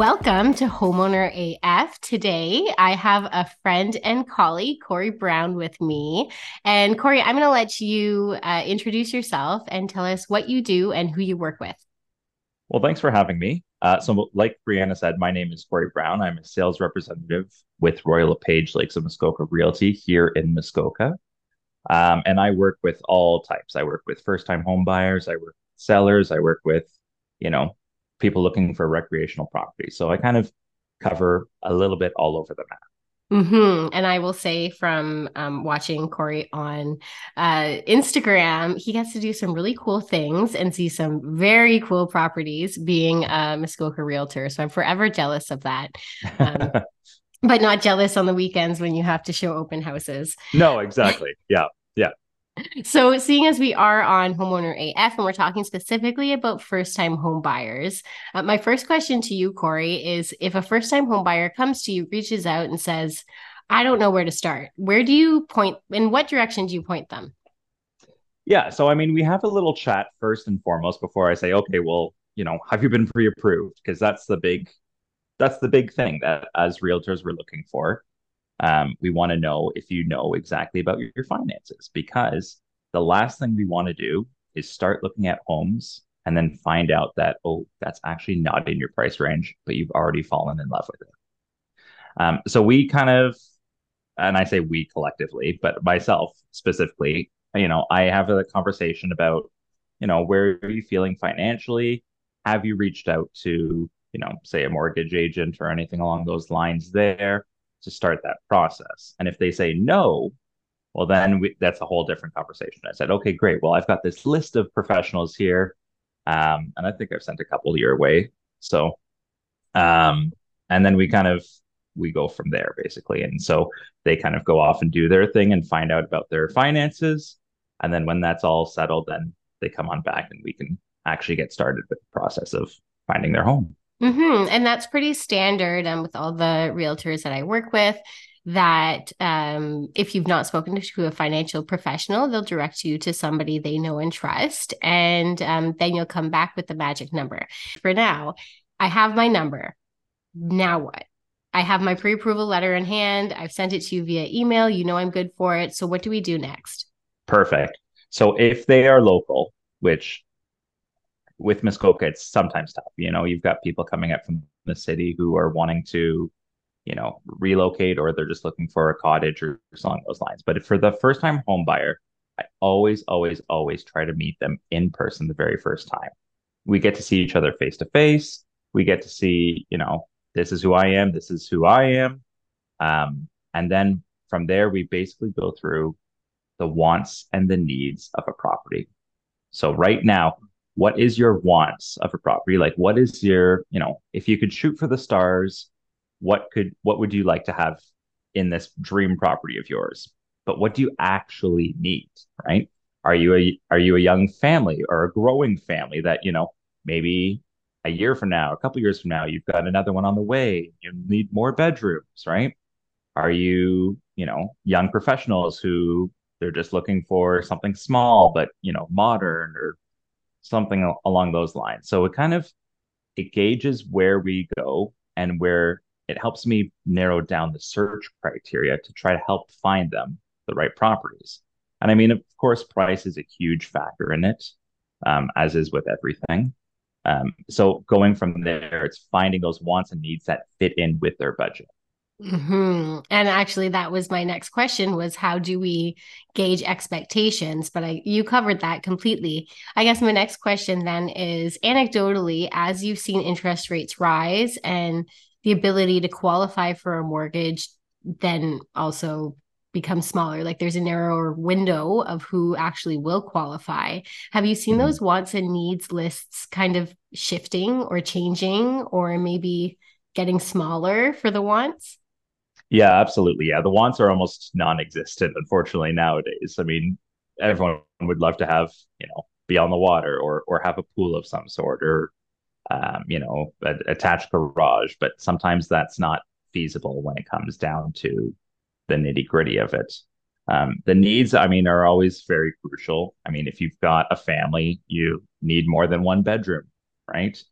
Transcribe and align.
Welcome 0.00 0.54
to 0.54 0.66
Homeowner 0.66 1.58
AF. 1.62 2.00
Today, 2.00 2.66
I 2.78 2.94
have 2.94 3.24
a 3.24 3.46
friend 3.62 3.96
and 4.02 4.28
colleague, 4.28 4.78
Corey 4.82 5.10
Brown, 5.10 5.54
with 5.54 5.78
me. 5.80 6.30
And 6.64 6.98
Corey, 6.98 7.20
I'm 7.20 7.36
going 7.36 7.44
to 7.44 7.50
let 7.50 7.80
you 7.80 8.36
uh, 8.42 8.62
introduce 8.66 9.12
yourself 9.12 9.62
and 9.68 9.88
tell 9.88 10.04
us 10.04 10.28
what 10.28 10.48
you 10.48 10.62
do 10.62 10.92
and 10.92 11.10
who 11.10 11.20
you 11.20 11.36
work 11.36 11.60
with. 11.60 11.76
Well, 12.68 12.82
thanks 12.82 13.00
for 13.00 13.10
having 13.10 13.38
me. 13.38 13.62
Uh, 13.82 13.98
so, 14.00 14.28
like 14.34 14.58
Brianna 14.68 14.96
said, 14.96 15.18
my 15.18 15.30
name 15.30 15.52
is 15.52 15.64
Corey 15.64 15.88
Brown. 15.92 16.20
I'm 16.20 16.38
a 16.38 16.44
sales 16.44 16.80
representative 16.80 17.46
with 17.80 18.04
Royal 18.04 18.28
LePage 18.28 18.74
Lakes 18.74 18.96
of 18.96 19.04
Muskoka 19.04 19.44
Realty 19.44 19.92
here 19.92 20.28
in 20.28 20.54
Muskoka. 20.54 21.14
Um, 21.88 22.22
and 22.26 22.38
I 22.38 22.50
work 22.50 22.78
with 22.82 23.00
all 23.08 23.40
types. 23.40 23.76
I 23.76 23.82
work 23.84 24.02
with 24.06 24.22
first 24.22 24.46
time 24.46 24.62
home 24.62 24.84
buyers, 24.84 25.28
I 25.28 25.32
work 25.32 25.42
with 25.42 25.54
sellers, 25.76 26.30
I 26.30 26.40
work 26.40 26.60
with, 26.64 26.84
you 27.38 27.48
know, 27.48 27.76
people 28.18 28.42
looking 28.42 28.74
for 28.74 28.86
recreational 28.86 29.46
property. 29.46 29.90
So 29.90 30.10
I 30.10 30.18
kind 30.18 30.36
of 30.36 30.52
cover 31.00 31.48
a 31.62 31.72
little 31.72 31.96
bit 31.96 32.12
all 32.16 32.36
over 32.36 32.54
the 32.54 32.64
map. 32.68 32.89
Mm-hmm. 33.32 33.88
And 33.92 34.06
I 34.06 34.18
will 34.18 34.32
say 34.32 34.70
from 34.70 35.28
um, 35.36 35.62
watching 35.62 36.08
Corey 36.08 36.48
on 36.52 36.98
uh, 37.36 37.78
Instagram, 37.86 38.76
he 38.76 38.92
gets 38.92 39.12
to 39.12 39.20
do 39.20 39.32
some 39.32 39.52
really 39.52 39.76
cool 39.78 40.00
things 40.00 40.54
and 40.54 40.74
see 40.74 40.88
some 40.88 41.38
very 41.38 41.80
cool 41.80 42.06
properties 42.06 42.76
being 42.76 43.24
a 43.24 43.56
Muskoka 43.56 44.02
realtor. 44.02 44.48
So 44.48 44.62
I'm 44.62 44.68
forever 44.68 45.08
jealous 45.08 45.50
of 45.50 45.60
that. 45.62 45.90
Um, 46.38 46.72
but 47.42 47.62
not 47.62 47.80
jealous 47.80 48.16
on 48.16 48.26
the 48.26 48.34
weekends 48.34 48.80
when 48.80 48.94
you 48.94 49.02
have 49.02 49.22
to 49.24 49.32
show 49.32 49.54
open 49.54 49.80
houses. 49.80 50.36
No, 50.52 50.80
exactly. 50.80 51.34
Yeah. 51.48 51.66
So, 52.84 53.18
seeing 53.18 53.46
as 53.46 53.58
we 53.58 53.74
are 53.74 54.02
on 54.02 54.34
Homeowner 54.34 54.74
AF 54.74 55.14
and 55.16 55.24
we're 55.24 55.32
talking 55.32 55.64
specifically 55.64 56.32
about 56.32 56.62
first 56.62 56.96
time 56.96 57.16
home 57.16 57.42
buyers, 57.42 58.02
uh, 58.34 58.42
my 58.42 58.58
first 58.58 58.86
question 58.86 59.20
to 59.22 59.34
you, 59.34 59.52
Corey, 59.52 59.96
is 59.96 60.34
if 60.40 60.54
a 60.54 60.62
first 60.62 60.90
time 60.90 61.06
home 61.06 61.24
buyer 61.24 61.50
comes 61.50 61.82
to 61.82 61.92
you, 61.92 62.08
reaches 62.10 62.46
out, 62.46 62.66
and 62.66 62.80
says, 62.80 63.24
I 63.68 63.84
don't 63.84 63.98
know 63.98 64.10
where 64.10 64.24
to 64.24 64.30
start, 64.30 64.70
where 64.76 65.04
do 65.04 65.12
you 65.12 65.46
point, 65.46 65.78
in 65.90 66.10
what 66.10 66.28
direction 66.28 66.66
do 66.66 66.74
you 66.74 66.82
point 66.82 67.08
them? 67.08 67.34
Yeah. 68.46 68.70
So, 68.70 68.88
I 68.88 68.94
mean, 68.94 69.14
we 69.14 69.22
have 69.22 69.44
a 69.44 69.48
little 69.48 69.74
chat 69.74 70.08
first 70.18 70.48
and 70.48 70.62
foremost 70.62 71.00
before 71.00 71.30
I 71.30 71.34
say, 71.34 71.52
okay, 71.52 71.78
well, 71.78 72.14
you 72.34 72.44
know, 72.44 72.58
have 72.68 72.82
you 72.82 72.88
been 72.88 73.06
pre 73.06 73.28
approved? 73.28 73.80
Because 73.84 74.00
that's 74.00 74.26
the 74.26 74.38
big, 74.38 74.68
that's 75.38 75.58
the 75.58 75.68
big 75.68 75.92
thing 75.92 76.18
that 76.22 76.48
as 76.56 76.78
realtors 76.80 77.24
we're 77.24 77.32
looking 77.32 77.64
for. 77.70 78.02
Um, 78.60 78.94
we 79.00 79.10
want 79.10 79.30
to 79.30 79.38
know 79.38 79.72
if 79.74 79.90
you 79.90 80.06
know 80.06 80.34
exactly 80.34 80.80
about 80.80 80.98
your, 80.98 81.10
your 81.16 81.24
finances 81.24 81.90
because 81.92 82.60
the 82.92 83.00
last 83.00 83.38
thing 83.38 83.56
we 83.56 83.64
want 83.64 83.88
to 83.88 83.94
do 83.94 84.26
is 84.54 84.70
start 84.70 85.02
looking 85.02 85.26
at 85.26 85.40
homes 85.46 86.02
and 86.26 86.36
then 86.36 86.58
find 86.62 86.90
out 86.90 87.14
that, 87.16 87.38
oh, 87.44 87.66
that's 87.80 88.00
actually 88.04 88.36
not 88.36 88.68
in 88.68 88.78
your 88.78 88.90
price 88.90 89.18
range, 89.18 89.54
but 89.64 89.76
you've 89.76 89.90
already 89.92 90.22
fallen 90.22 90.60
in 90.60 90.68
love 90.68 90.86
with 90.90 91.08
it. 91.08 91.14
Um, 92.18 92.40
so 92.46 92.62
we 92.62 92.86
kind 92.88 93.08
of, 93.08 93.36
and 94.18 94.36
I 94.36 94.44
say 94.44 94.60
we 94.60 94.84
collectively, 94.84 95.58
but 95.62 95.82
myself 95.82 96.36
specifically, 96.50 97.30
you 97.54 97.68
know, 97.68 97.86
I 97.90 98.02
have 98.02 98.28
a 98.28 98.44
conversation 98.44 99.12
about, 99.12 99.50
you 100.00 100.06
know, 100.06 100.22
where 100.22 100.58
are 100.62 100.70
you 100.70 100.82
feeling 100.82 101.16
financially? 101.16 102.04
Have 102.44 102.64
you 102.64 102.76
reached 102.76 103.08
out 103.08 103.30
to, 103.42 103.88
you 104.12 104.20
know, 104.20 104.32
say 104.44 104.64
a 104.64 104.70
mortgage 104.70 105.14
agent 105.14 105.56
or 105.60 105.70
anything 105.70 106.00
along 106.00 106.26
those 106.26 106.50
lines 106.50 106.90
there? 106.90 107.46
To 107.82 107.90
start 107.90 108.20
that 108.22 108.38
process. 108.48 109.14
And 109.18 109.28
if 109.28 109.38
they 109.38 109.50
say 109.50 109.74
no, 109.74 110.32
well, 110.94 111.06
then 111.06 111.40
we, 111.40 111.56
that's 111.60 111.80
a 111.80 111.86
whole 111.86 112.04
different 112.04 112.34
conversation. 112.34 112.80
I 112.88 112.92
said, 112.92 113.10
okay, 113.10 113.32
great. 113.32 113.62
Well, 113.62 113.74
I've 113.74 113.86
got 113.86 114.02
this 114.02 114.26
list 114.26 114.56
of 114.56 114.72
professionals 114.74 115.36
here. 115.36 115.76
Um, 116.26 116.72
and 116.76 116.86
I 116.86 116.92
think 116.92 117.12
I've 117.12 117.22
sent 117.22 117.40
a 117.40 117.44
couple 117.44 117.76
your 117.76 117.96
way. 117.96 118.30
So, 118.58 118.98
um, 119.74 120.32
and 120.68 120.84
then 120.84 120.96
we 120.96 121.08
kind 121.08 121.28
of, 121.28 121.44
we 121.96 122.12
go 122.12 122.28
from 122.28 122.50
there 122.50 122.74
basically. 122.76 123.22
And 123.22 123.40
so 123.40 123.70
they 124.04 124.16
kind 124.16 124.36
of 124.36 124.44
go 124.44 124.60
off 124.60 124.82
and 124.82 124.90
do 124.90 125.08
their 125.08 125.26
thing 125.26 125.52
and 125.52 125.66
find 125.66 125.90
out 125.90 126.04
about 126.04 126.28
their 126.30 126.48
finances. 126.48 127.36
And 127.82 127.92
then 127.92 128.04
when 128.04 128.20
that's 128.20 128.44
all 128.44 128.66
settled, 128.66 129.06
then 129.08 129.32
they 129.60 129.68
come 129.68 129.88
on 129.88 130.02
back 130.02 130.28
and 130.30 130.40
we 130.44 130.52
can 130.52 130.78
actually 131.06 131.36
get 131.36 131.52
started 131.52 131.84
with 131.88 131.98
the 131.98 132.18
process 132.18 132.52
of 132.52 132.70
finding 133.06 133.32
their 133.32 133.44
home. 133.44 133.76
Mm-hmm. 134.02 134.48
And 134.50 134.64
that's 134.64 134.86
pretty 134.86 135.14
standard 135.14 135.86
um, 135.86 136.02
with 136.02 136.16
all 136.16 136.32
the 136.32 136.72
realtors 136.74 137.22
that 137.22 137.32
I 137.32 137.42
work 137.42 137.72
with. 137.72 137.96
That 138.46 139.12
um, 139.20 139.88
if 139.94 140.14
you've 140.14 140.26
not 140.26 140.46
spoken 140.46 140.80
to 140.80 141.06
a 141.06 141.10
financial 141.10 141.62
professional, 141.62 142.26
they'll 142.26 142.42
direct 142.42 142.84
you 142.84 142.96
to 142.98 143.12
somebody 143.12 143.58
they 143.58 143.78
know 143.78 143.98
and 143.98 144.10
trust. 144.10 144.72
And 144.82 145.40
um, 145.42 145.74
then 145.78 145.94
you'll 145.94 146.06
come 146.06 146.30
back 146.30 146.54
with 146.56 146.66
the 146.66 146.74
magic 146.74 147.12
number. 147.12 147.46
For 147.82 147.92
now, 147.92 148.34
I 148.78 148.86
have 148.86 149.14
my 149.14 149.28
number. 149.28 149.76
Now 150.34 150.78
what? 150.78 151.04
I 151.52 151.60
have 151.60 151.82
my 151.82 151.94
pre 151.94 152.14
approval 152.14 152.46
letter 152.46 152.74
in 152.74 152.84
hand. 152.84 153.34
I've 153.34 153.52
sent 153.52 153.72
it 153.72 153.80
to 153.82 153.96
you 153.96 154.04
via 154.04 154.26
email. 154.30 154.70
You 154.70 154.84
know 154.84 154.96
I'm 154.96 155.10
good 155.10 155.30
for 155.36 155.56
it. 155.56 155.74
So, 155.74 155.86
what 155.86 156.02
do 156.02 156.10
we 156.10 156.20
do 156.20 156.38
next? 156.38 156.86
Perfect. 157.26 157.76
So, 158.08 158.36
if 158.36 158.66
they 158.66 158.86
are 158.88 159.02
local, 159.02 159.52
which 159.80 160.22
with 161.40 161.62
Muskoka, 161.64 162.06
it's 162.06 162.26
sometimes 162.26 162.72
tough. 162.72 162.92
You 162.96 163.10
know, 163.10 163.24
you've 163.24 163.42
got 163.42 163.62
people 163.62 163.84
coming 163.84 164.12
up 164.12 164.24
from 164.26 164.42
the 164.66 164.76
city 164.76 165.14
who 165.16 165.36
are 165.36 165.48
wanting 165.48 165.82
to, 165.84 166.30
you 166.84 166.94
know, 166.94 167.20
relocate 167.24 167.98
or 167.98 168.12
they're 168.12 168.28
just 168.28 168.44
looking 168.44 168.68
for 168.68 168.90
a 168.90 168.94
cottage 168.94 169.42
or 169.42 169.60
along 169.82 170.02
those 170.06 170.20
lines. 170.20 170.42
But 170.44 170.64
for 170.64 170.76
the 170.76 170.92
first 170.92 171.20
time 171.20 171.42
home 171.46 171.64
buyer, 171.64 171.98
I 172.38 172.44
always, 172.60 173.02
always, 173.04 173.40
always 173.48 173.84
try 173.84 174.04
to 174.04 174.12
meet 174.12 174.38
them 174.38 174.58
in 174.70 174.90
person 174.90 175.28
the 175.28 175.34
very 175.34 175.56
first 175.56 175.88
time. 175.88 176.10
We 176.66 176.78
get 176.78 176.94
to 176.96 177.02
see 177.02 177.20
each 177.20 177.36
other 177.36 177.52
face 177.58 177.78
to 177.78 177.86
face. 177.86 178.44
We 178.74 178.84
get 178.84 179.00
to 179.02 179.08
see, 179.08 179.66
you 179.70 179.78
know, 179.78 180.06
this 180.34 180.52
is 180.52 180.62
who 180.62 180.74
I 180.74 180.88
am, 180.88 181.10
this 181.10 181.30
is 181.30 181.48
who 181.48 181.64
I 181.64 181.84
am. 181.84 182.22
Um, 182.80 183.28
and 183.54 183.70
then 183.70 184.02
from 184.28 184.46
there, 184.46 184.68
we 184.68 184.84
basically 184.84 185.30
go 185.30 185.52
through 185.58 185.96
the 186.58 186.66
wants 186.66 187.26
and 187.32 187.48
the 187.48 187.56
needs 187.56 188.10
of 188.14 188.24
a 188.28 188.32
property. 188.32 188.88
So 189.50 189.72
right 189.72 190.04
now, 190.04 190.36
what 190.74 190.98
is 190.98 191.18
your 191.18 191.38
wants 191.38 191.96
of 191.98 192.14
a 192.14 192.18
property? 192.18 192.58
Like 192.58 192.74
what 192.76 192.98
is 192.98 193.22
your 193.22 193.64
you 193.70 193.80
know 193.80 194.00
if 194.12 194.28
you 194.28 194.38
could 194.38 194.52
shoot 194.52 194.78
for 194.78 194.86
the 194.86 194.98
stars 194.98 195.70
what 196.20 196.48
could 196.52 196.74
what 196.82 196.98
would 196.98 197.12
you 197.12 197.24
like 197.24 197.44
to 197.44 197.52
have 197.52 197.80
in 198.34 198.50
this 198.50 198.70
dream 198.80 199.16
property 199.16 199.58
of 199.58 199.68
yours? 199.68 200.12
But 200.46 200.58
what 200.58 200.74
do 200.74 200.82
you 200.82 200.92
actually 200.98 201.74
need 201.78 202.10
right? 202.46 202.68
Are 203.04 203.14
you 203.14 203.34
a 203.34 203.58
are 203.70 203.78
you 203.78 203.96
a 203.96 204.00
young 204.00 204.28
family 204.28 204.82
or 204.88 205.04
a 205.04 205.12
growing 205.12 205.56
family 205.56 206.00
that 206.02 206.20
you 206.22 206.32
know 206.32 206.48
maybe 206.84 207.42
a 207.84 207.90
year 207.90 208.14
from 208.14 208.28
now 208.28 208.52
a 208.52 208.56
couple 208.58 208.80
years 208.80 209.00
from 209.00 209.08
now 209.10 209.24
you've 209.24 209.44
got 209.46 209.66
another 209.66 209.92
one 209.92 210.04
on 210.04 210.14
the 210.14 210.22
way 210.22 210.70
you 210.82 210.92
need 211.06 211.32
more 211.32 211.52
bedrooms 211.52 212.24
right? 212.26 212.54
Are 213.16 213.30
you 213.30 213.98
you 214.16 214.26
know 214.26 214.50
young 214.64 214.90
professionals 214.90 215.58
who 215.58 216.10
they're 216.40 216.50
just 216.50 216.72
looking 216.72 217.04
for 217.08 217.42
something 217.42 217.74
small 217.74 218.32
but 218.34 218.50
you 218.62 218.72
know 218.72 218.86
modern 218.90 219.54
or 219.56 219.76
something 220.42 220.94
along 221.04 221.32
those 221.32 221.54
lines. 221.54 221.88
So 221.88 222.04
it 222.04 222.12
kind 222.12 222.34
of 222.34 222.50
it 223.16 223.32
gauges 223.32 223.84
where 223.90 224.20
we 224.20 224.48
go 224.56 224.94
and 225.16 225.40
where 225.40 225.82
it 226.08 226.18
helps 226.18 226.46
me 226.46 226.72
narrow 226.86 227.20
down 227.20 227.52
the 227.52 227.60
search 227.60 228.08
criteria 228.22 228.78
to 228.78 228.92
try 228.92 229.12
to 229.12 229.22
help 229.26 229.52
find 229.62 229.90
them 229.90 230.18
the 230.48 230.54
right 230.54 230.74
properties. 230.74 231.40
And 231.80 231.90
I 231.90 231.94
mean, 231.94 232.10
of 232.10 232.22
course, 232.38 232.64
price 232.64 233.06
is 233.06 233.16
a 233.18 233.26
huge 233.38 233.66
factor 233.66 234.12
in 234.12 234.24
it, 234.24 234.44
um, 235.06 235.30
as 235.36 235.56
is 235.56 235.72
with 235.72 235.86
everything. 235.88 236.52
Um, 237.04 237.32
so 237.48 237.84
going 237.86 238.14
from 238.14 238.42
there, 238.42 238.84
it's 238.84 239.06
finding 239.10 239.40
those 239.40 239.60
wants 239.62 239.92
and 239.92 240.00
needs 240.00 240.24
that 240.26 240.42
fit 240.58 240.74
in 240.76 240.98
with 241.00 241.16
their 241.18 241.32
budget. 241.32 241.68
Mm-hmm. 242.20 242.98
And 243.08 243.28
actually, 243.28 243.70
that 243.70 243.90
was 243.90 244.10
my 244.10 244.24
next 244.24 244.50
question: 244.50 244.94
was 244.94 245.16
how 245.16 245.38
do 245.38 245.58
we 245.58 245.96
gauge 246.34 246.62
expectations? 246.62 247.70
But 247.70 247.84
I, 247.84 248.02
you 248.04 248.24
covered 248.24 248.60
that 248.60 248.82
completely. 248.82 249.48
I 249.74 249.84
guess 249.84 250.02
my 250.02 250.12
next 250.12 250.36
question 250.36 250.84
then 250.84 251.08
is: 251.08 251.58
anecdotally, 251.64 252.48
as 252.52 252.84
you've 252.84 252.98
seen 252.98 253.22
interest 253.22 253.70
rates 253.70 254.00
rise 254.00 254.58
and 254.62 255.08
the 255.44 255.52
ability 255.52 256.00
to 256.02 256.08
qualify 256.08 256.74
for 256.74 256.98
a 256.98 257.04
mortgage, 257.04 257.68
then 258.04 258.60
also 258.74 259.36
become 259.72 260.02
smaller 260.02 260.42
like 260.42 260.58
there's 260.58 260.74
a 260.74 260.80
narrower 260.80 261.32
window 261.32 262.00
of 262.00 262.22
who 262.24 262.56
actually 262.56 262.96
will 262.96 263.22
qualify 263.22 264.00
have 264.32 264.44
you 264.44 264.56
seen 264.56 264.74
mm-hmm. 264.74 264.84
those 264.86 265.00
wants 265.00 265.32
and 265.32 265.52
needs 265.52 265.92
lists 265.92 266.46
kind 266.46 266.74
of 266.74 266.92
shifting 267.14 267.82
or 267.82 268.00
changing 268.00 268.82
or 268.90 269.16
maybe 269.16 269.78
getting 270.14 270.40
smaller 270.40 271.12
for 271.12 271.30
the 271.30 271.40
wants 271.40 271.99
yeah, 272.70 273.00
absolutely. 273.00 273.46
Yeah, 273.46 273.60
the 273.62 273.70
wants 273.70 274.00
are 274.00 274.10
almost 274.10 274.52
non-existent, 274.54 275.34
unfortunately, 275.36 275.92
nowadays. 275.92 276.56
I 276.58 276.62
mean, 276.62 276.98
everyone 277.40 277.80
would 278.00 278.20
love 278.20 278.36
to 278.38 278.46
have, 278.46 278.70
you 278.98 279.08
know, 279.08 279.24
be 279.48 279.58
on 279.58 279.70
the 279.70 279.76
water 279.76 280.18
or 280.20 280.44
or 280.46 280.60
have 280.62 280.78
a 280.78 280.82
pool 280.94 281.16
of 281.16 281.26
some 281.26 281.48
sort 281.48 281.82
or, 281.82 282.12
um, 282.70 283.04
you 283.08 283.20
know, 283.20 283.52
a 283.64 283.76
attached 283.88 284.30
garage, 284.32 284.94
but 285.00 285.12
sometimes 285.18 285.68
that's 285.68 285.98
not 285.98 286.22
feasible 286.52 287.02
when 287.02 287.18
it 287.18 287.26
comes 287.30 287.56
down 287.56 287.92
to 287.94 288.34
the 288.88 288.96
nitty 288.96 289.26
gritty 289.26 289.58
of 289.58 289.74
it. 289.74 289.92
Um, 290.48 290.76
the 290.86 290.94
needs, 290.94 291.34
I 291.34 291.46
mean, 291.48 291.66
are 291.68 291.86
always 291.86 292.24
very 292.28 292.52
crucial. 292.64 293.14
I 293.26 293.30
mean, 293.30 293.48
if 293.48 293.60
you've 293.60 293.78
got 293.82 294.06
a 294.10 294.16
family, 294.16 294.80
you 294.88 295.22
need 295.42 295.68
more 295.68 295.86
than 295.86 296.02
one 296.02 296.22
bedroom, 296.22 296.64
right? 297.08 297.42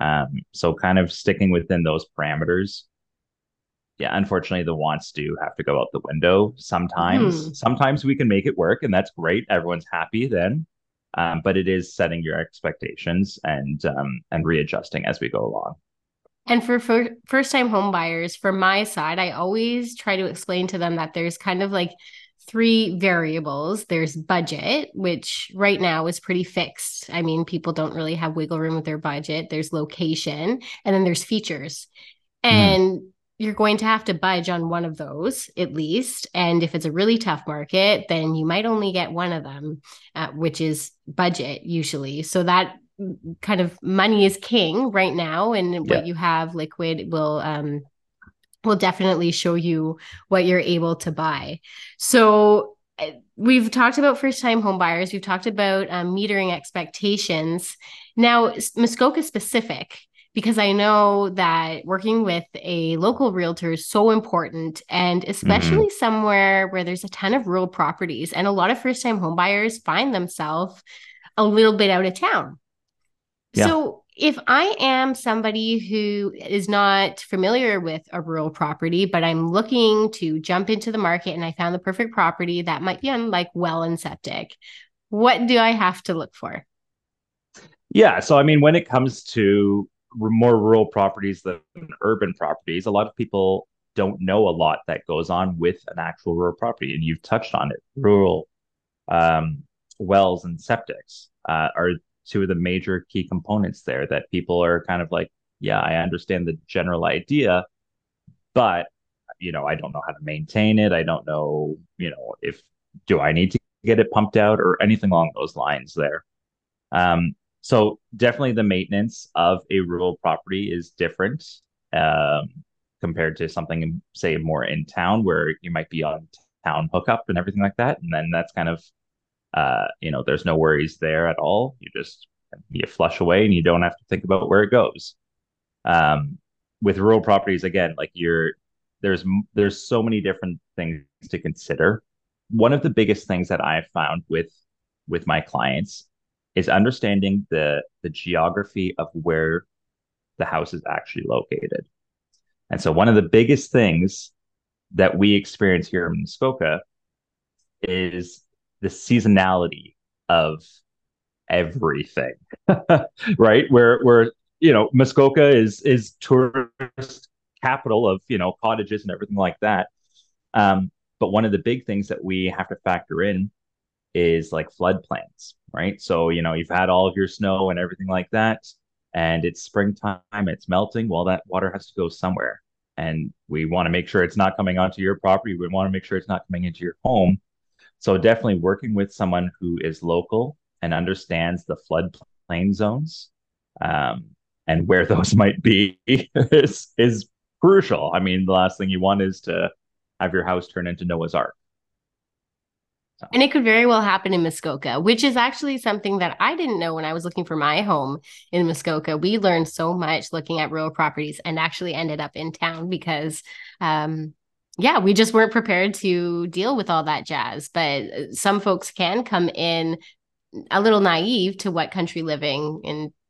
Um, 0.00 0.40
so 0.52 0.74
kind 0.74 0.98
of 0.98 1.12
sticking 1.12 1.50
within 1.50 1.82
those 1.82 2.06
parameters. 2.18 2.82
Yeah, 3.98 4.16
unfortunately, 4.16 4.64
the 4.64 4.74
wants 4.74 5.10
do 5.12 5.36
have 5.42 5.56
to 5.56 5.62
go 5.62 5.80
out 5.80 5.88
the 5.92 6.00
window 6.04 6.52
sometimes. 6.56 7.48
Mm. 7.48 7.56
Sometimes 7.56 8.04
we 8.04 8.14
can 8.14 8.28
make 8.28 8.46
it 8.46 8.58
work, 8.58 8.82
and 8.82 8.92
that's 8.92 9.10
great. 9.16 9.46
Everyone's 9.48 9.86
happy 9.90 10.26
then. 10.26 10.66
Um, 11.14 11.40
but 11.42 11.56
it 11.56 11.66
is 11.66 11.94
setting 11.94 12.22
your 12.22 12.38
expectations 12.38 13.38
and 13.42 13.82
um, 13.86 14.20
and 14.30 14.44
readjusting 14.44 15.06
as 15.06 15.18
we 15.18 15.30
go 15.30 15.46
along. 15.46 15.76
And 16.46 16.62
for, 16.62 16.78
for 16.78 17.08
first 17.26 17.50
time 17.50 17.68
home 17.68 17.90
buyers, 17.90 18.36
for 18.36 18.52
my 18.52 18.84
side, 18.84 19.18
I 19.18 19.30
always 19.30 19.96
try 19.96 20.16
to 20.16 20.26
explain 20.26 20.68
to 20.68 20.78
them 20.78 20.96
that 20.96 21.12
there's 21.12 21.38
kind 21.38 21.62
of 21.62 21.72
like 21.72 21.90
three 22.46 22.98
variables. 22.98 23.84
There's 23.86 24.14
budget, 24.14 24.90
which 24.94 25.50
right 25.54 25.80
now 25.80 26.06
is 26.06 26.20
pretty 26.20 26.44
fixed. 26.44 27.10
I 27.12 27.22
mean, 27.22 27.44
people 27.44 27.72
don't 27.72 27.94
really 27.94 28.14
have 28.14 28.36
wiggle 28.36 28.60
room 28.60 28.76
with 28.76 28.84
their 28.84 28.98
budget. 28.98 29.48
There's 29.50 29.72
location, 29.72 30.60
and 30.84 30.94
then 30.94 31.02
there's 31.02 31.24
features. 31.24 31.88
Mm-hmm. 32.44 32.56
And 32.56 32.98
mm-hmm. 32.98 33.06
You're 33.38 33.54
going 33.54 33.76
to 33.78 33.84
have 33.84 34.04
to 34.04 34.14
budge 34.14 34.48
on 34.48 34.70
one 34.70 34.84
of 34.84 34.96
those 34.96 35.50
at 35.56 35.74
least. 35.74 36.26
And 36.32 36.62
if 36.62 36.74
it's 36.74 36.86
a 36.86 36.92
really 36.92 37.18
tough 37.18 37.42
market, 37.46 38.06
then 38.08 38.34
you 38.34 38.46
might 38.46 38.64
only 38.64 38.92
get 38.92 39.12
one 39.12 39.32
of 39.32 39.44
them, 39.44 39.82
uh, 40.14 40.28
which 40.28 40.60
is 40.60 40.90
budget 41.06 41.62
usually. 41.64 42.22
So 42.22 42.42
that 42.42 42.76
kind 43.42 43.60
of 43.60 43.78
money 43.82 44.24
is 44.24 44.38
king 44.40 44.90
right 44.90 45.12
now 45.12 45.52
and 45.52 45.74
yeah. 45.74 45.80
what 45.80 46.06
you 46.06 46.14
have 46.14 46.54
liquid 46.54 47.12
will 47.12 47.38
um 47.40 47.82
will 48.64 48.76
definitely 48.76 49.30
show 49.30 49.54
you 49.54 49.98
what 50.28 50.46
you're 50.46 50.58
able 50.58 50.96
to 50.96 51.12
buy 51.12 51.60
so 51.98 52.76
eh, 52.98 53.12
we've 53.36 53.70
talked 53.70 53.98
about 53.98 54.16
first 54.16 54.40
time 54.40 54.62
home 54.62 54.78
buyers 54.78 55.12
we've 55.12 55.20
talked 55.20 55.46
about 55.46 55.88
um, 55.90 56.16
metering 56.16 56.50
expectations 56.50 57.76
now 58.16 58.54
muskoka 58.76 59.22
specific 59.22 59.98
because 60.36 60.58
I 60.58 60.72
know 60.72 61.30
that 61.30 61.86
working 61.86 62.22
with 62.22 62.44
a 62.56 62.98
local 62.98 63.32
realtor 63.32 63.72
is 63.72 63.88
so 63.88 64.10
important, 64.10 64.82
and 64.90 65.24
especially 65.24 65.86
mm-hmm. 65.86 65.98
somewhere 65.98 66.68
where 66.68 66.84
there's 66.84 67.04
a 67.04 67.08
ton 67.08 67.32
of 67.32 67.46
rural 67.46 67.66
properties, 67.66 68.34
and 68.34 68.46
a 68.46 68.52
lot 68.52 68.70
of 68.70 68.78
first 68.78 69.02
time 69.02 69.18
homebuyers 69.18 69.82
find 69.82 70.14
themselves 70.14 70.82
a 71.38 71.44
little 71.44 71.78
bit 71.78 71.88
out 71.88 72.04
of 72.04 72.12
town. 72.12 72.58
Yeah. 73.54 73.64
So 73.64 74.04
if 74.14 74.38
I 74.46 74.76
am 74.78 75.14
somebody 75.14 75.78
who 75.78 76.34
is 76.38 76.68
not 76.68 77.20
familiar 77.20 77.80
with 77.80 78.02
a 78.12 78.20
rural 78.20 78.50
property, 78.50 79.06
but 79.06 79.24
I'm 79.24 79.50
looking 79.50 80.12
to 80.16 80.38
jump 80.38 80.68
into 80.68 80.92
the 80.92 80.98
market 80.98 81.32
and 81.32 81.46
I 81.46 81.52
found 81.52 81.74
the 81.74 81.78
perfect 81.78 82.12
property 82.12 82.60
that 82.60 82.82
might 82.82 83.00
be 83.00 83.08
on 83.08 83.30
like 83.30 83.48
well 83.54 83.84
and 83.84 83.98
septic, 83.98 84.54
what 85.08 85.46
do 85.46 85.56
I 85.56 85.70
have 85.70 86.02
to 86.02 86.14
look 86.14 86.34
for? 86.34 86.66
Yeah. 87.94 88.20
So, 88.20 88.36
I 88.36 88.42
mean, 88.42 88.60
when 88.60 88.76
it 88.76 88.86
comes 88.86 89.24
to 89.24 89.88
more 90.16 90.58
rural 90.58 90.86
properties 90.86 91.42
than 91.42 91.60
urban 92.02 92.34
properties, 92.34 92.86
a 92.86 92.90
lot 92.90 93.06
of 93.06 93.16
people 93.16 93.68
don't 93.94 94.20
know 94.20 94.48
a 94.48 94.50
lot 94.50 94.80
that 94.86 95.06
goes 95.06 95.30
on 95.30 95.58
with 95.58 95.78
an 95.88 95.98
actual 95.98 96.34
rural 96.34 96.54
property. 96.54 96.94
And 96.94 97.02
you've 97.02 97.22
touched 97.22 97.54
on 97.54 97.70
it 97.72 97.82
rural 97.96 98.48
um, 99.08 99.62
wells 99.98 100.44
and 100.44 100.58
septics 100.58 101.28
uh, 101.48 101.68
are 101.76 101.92
two 102.26 102.42
of 102.42 102.48
the 102.48 102.54
major 102.54 103.06
key 103.08 103.26
components 103.26 103.82
there 103.82 104.06
that 104.08 104.30
people 104.30 104.62
are 104.62 104.84
kind 104.84 105.00
of 105.00 105.10
like, 105.12 105.30
yeah, 105.60 105.80
I 105.80 105.96
understand 105.96 106.46
the 106.46 106.58
general 106.66 107.04
idea, 107.04 107.64
but 108.54 108.86
you 109.38 109.52
know, 109.52 109.66
I 109.66 109.74
don't 109.74 109.92
know 109.92 110.02
how 110.06 110.12
to 110.12 110.22
maintain 110.22 110.78
it. 110.78 110.92
I 110.92 111.02
don't 111.02 111.26
know, 111.26 111.76
you 111.98 112.10
know, 112.10 112.34
if 112.42 112.62
do 113.06 113.20
I 113.20 113.32
need 113.32 113.52
to 113.52 113.58
get 113.84 113.98
it 113.98 114.10
pumped 114.10 114.36
out 114.36 114.58
or 114.58 114.80
anything 114.82 115.10
along 115.10 115.32
those 115.34 115.56
lines 115.56 115.94
there. 115.94 116.24
Um, 116.92 117.34
so 117.66 117.98
definitely 118.16 118.52
the 118.52 118.62
maintenance 118.62 119.28
of 119.34 119.64
a 119.72 119.80
rural 119.80 120.18
property 120.18 120.70
is 120.72 120.90
different 120.90 121.44
um, 121.92 122.48
compared 123.00 123.36
to 123.38 123.48
something, 123.48 124.00
say, 124.14 124.36
more 124.36 124.62
in 124.62 124.84
town 124.86 125.24
where 125.24 125.52
you 125.62 125.72
might 125.72 125.90
be 125.90 126.04
on 126.04 126.28
town 126.64 126.88
hookup 126.92 127.24
and 127.26 127.36
everything 127.36 127.60
like 127.60 127.74
that. 127.76 128.00
And 128.00 128.14
then 128.14 128.30
that's 128.32 128.52
kind 128.52 128.68
of 128.68 128.80
uh, 129.52 129.86
you 130.00 130.12
know, 130.12 130.22
there's 130.24 130.44
no 130.44 130.56
worries 130.56 130.98
there 130.98 131.26
at 131.26 131.38
all. 131.38 131.74
You 131.80 131.88
just 131.96 132.28
you 132.70 132.86
flush 132.86 133.18
away 133.18 133.44
and 133.44 133.52
you 133.52 133.64
don't 133.64 133.82
have 133.82 133.96
to 133.96 134.04
think 134.08 134.22
about 134.22 134.48
where 134.48 134.62
it 134.62 134.70
goes. 134.70 135.16
Um, 135.84 136.38
with 136.80 136.98
rural 136.98 137.20
properties, 137.20 137.64
again, 137.64 137.96
like 137.98 138.12
you're 138.14 138.52
there's 139.00 139.24
there's 139.54 139.88
so 139.88 140.04
many 140.04 140.20
different 140.20 140.60
things 140.76 141.02
to 141.30 141.40
consider. 141.40 142.04
One 142.50 142.72
of 142.72 142.82
the 142.82 142.90
biggest 142.90 143.26
things 143.26 143.48
that 143.48 143.64
I've 143.64 143.88
found 143.88 144.22
with 144.28 144.52
with 145.08 145.26
my 145.26 145.40
clients 145.40 146.05
is 146.56 146.68
understanding 146.68 147.46
the 147.50 147.82
the 148.02 148.08
geography 148.08 148.94
of 148.98 149.08
where 149.12 149.66
the 150.38 150.44
house 150.44 150.74
is 150.74 150.82
actually 150.88 151.24
located. 151.28 151.86
And 152.70 152.80
so 152.80 152.90
one 152.90 153.08
of 153.08 153.14
the 153.14 153.22
biggest 153.22 153.70
things 153.70 154.32
that 154.94 155.16
we 155.16 155.34
experience 155.34 155.88
here 155.88 156.06
in 156.06 156.20
Muskoka 156.20 156.80
is 157.82 158.42
the 158.80 158.88
seasonality 158.88 159.94
of 160.28 160.64
everything, 161.48 162.34
right? 163.38 163.70
Where 163.70 164.00
where 164.02 164.32
you 164.60 164.72
know 164.72 164.88
Muskoka 164.92 165.48
is 165.48 165.82
is 165.82 166.12
tourist 166.20 167.28
capital 167.62 168.08
of 168.08 168.22
you 168.28 168.38
know 168.38 168.54
cottages 168.62 169.02
and 169.02 169.10
everything 169.10 169.36
like 169.36 169.56
that. 169.60 169.88
Um, 170.54 170.90
but 171.20 171.28
one 171.28 171.44
of 171.44 171.52
the 171.52 171.58
big 171.58 171.86
things 171.86 172.08
that 172.08 172.24
we 172.24 172.46
have 172.56 172.68
to 172.68 172.76
factor 172.76 173.22
in 173.22 173.50
is 174.14 174.52
like 174.52 174.68
floodplains, 174.70 175.54
right? 175.76 176.00
So 176.00 176.30
you 176.30 176.42
know 176.42 176.54
you've 176.54 176.68
had 176.68 176.88
all 176.88 177.06
of 177.06 177.16
your 177.16 177.28
snow 177.28 177.70
and 177.70 177.78
everything 177.78 178.08
like 178.08 178.30
that, 178.30 178.66
and 179.14 179.44
it's 179.44 179.62
springtime, 179.62 180.20
it's 180.32 180.68
melting. 180.68 181.08
Well, 181.08 181.24
that 181.24 181.42
water 181.46 181.70
has 181.72 181.86
to 181.88 181.92
go 181.96 182.08
somewhere, 182.08 182.62
and 182.96 183.32
we 183.48 183.66
want 183.66 183.86
to 183.86 183.90
make 183.90 184.08
sure 184.08 184.24
it's 184.24 184.36
not 184.36 184.56
coming 184.56 184.78
onto 184.78 185.02
your 185.02 185.18
property. 185.18 185.56
We 185.56 185.68
want 185.68 185.86
to 185.86 185.92
make 185.92 186.04
sure 186.04 186.18
it's 186.18 186.28
not 186.28 186.46
coming 186.48 186.64
into 186.64 186.80
your 186.80 186.96
home. 187.04 187.40
So 187.98 188.18
definitely 188.18 188.58
working 188.58 188.94
with 188.94 189.12
someone 189.12 189.50
who 189.60 189.78
is 189.80 190.02
local 190.02 190.56
and 190.82 190.92
understands 190.94 191.64
the 191.64 191.76
floodplain 191.90 192.74
zones 192.74 193.30
um, 193.80 194.24
and 194.66 194.86
where 194.86 195.06
those 195.12 195.34
might 195.34 195.62
be 195.62 195.98
is 196.06 196.88
is 196.98 197.28
crucial. 197.60 198.12
I 198.14 198.20
mean, 198.20 198.46
the 198.46 198.52
last 198.52 198.78
thing 198.78 198.90
you 198.90 199.00
want 199.00 199.22
is 199.22 199.40
to 199.42 199.70
have 200.20 200.32
your 200.32 200.44
house 200.44 200.68
turn 200.68 200.86
into 200.86 201.04
Noah's 201.04 201.34
Ark. 201.34 201.54
So. 203.18 203.26
And 203.32 203.42
it 203.42 203.50
could 203.50 203.64
very 203.64 203.86
well 203.86 204.02
happen 204.02 204.34
in 204.34 204.42
Muskoka, 204.42 205.00
which 205.00 205.24
is 205.24 205.36
actually 205.36 205.78
something 205.78 206.18
that 206.18 206.36
I 206.38 206.54
didn't 206.54 206.78
know 206.78 206.94
when 206.94 207.06
I 207.06 207.14
was 207.14 207.24
looking 207.24 207.46
for 207.46 207.56
my 207.56 207.80
home 207.80 208.18
in 208.52 208.66
Muskoka. 208.66 209.16
We 209.16 209.38
learned 209.38 209.68
so 209.68 209.94
much 209.94 210.32
looking 210.32 210.60
at 210.60 210.70
rural 210.70 210.90
properties 210.90 211.40
and 211.42 211.58
actually 211.58 211.94
ended 211.94 212.20
up 212.20 212.32
in 212.34 212.52
town 212.52 212.90
because 212.90 213.42
um, 213.80 214.34
yeah, 214.78 214.98
we 214.98 215.14
just 215.14 215.32
weren't 215.32 215.52
prepared 215.52 215.94
to 215.94 216.46
deal 216.48 216.76
with 216.76 216.90
all 216.90 217.04
that 217.04 217.24
jazz. 217.24 217.70
But 217.72 218.02
uh, 218.02 218.32
some 218.32 218.60
folks 218.60 218.90
can 218.90 219.24
come 219.24 219.48
in 219.48 219.96
a 220.70 220.80
little 220.80 221.00
naive 221.00 221.56
to 221.58 221.70
what 221.70 221.90
country 221.90 222.22
living 222.22 222.82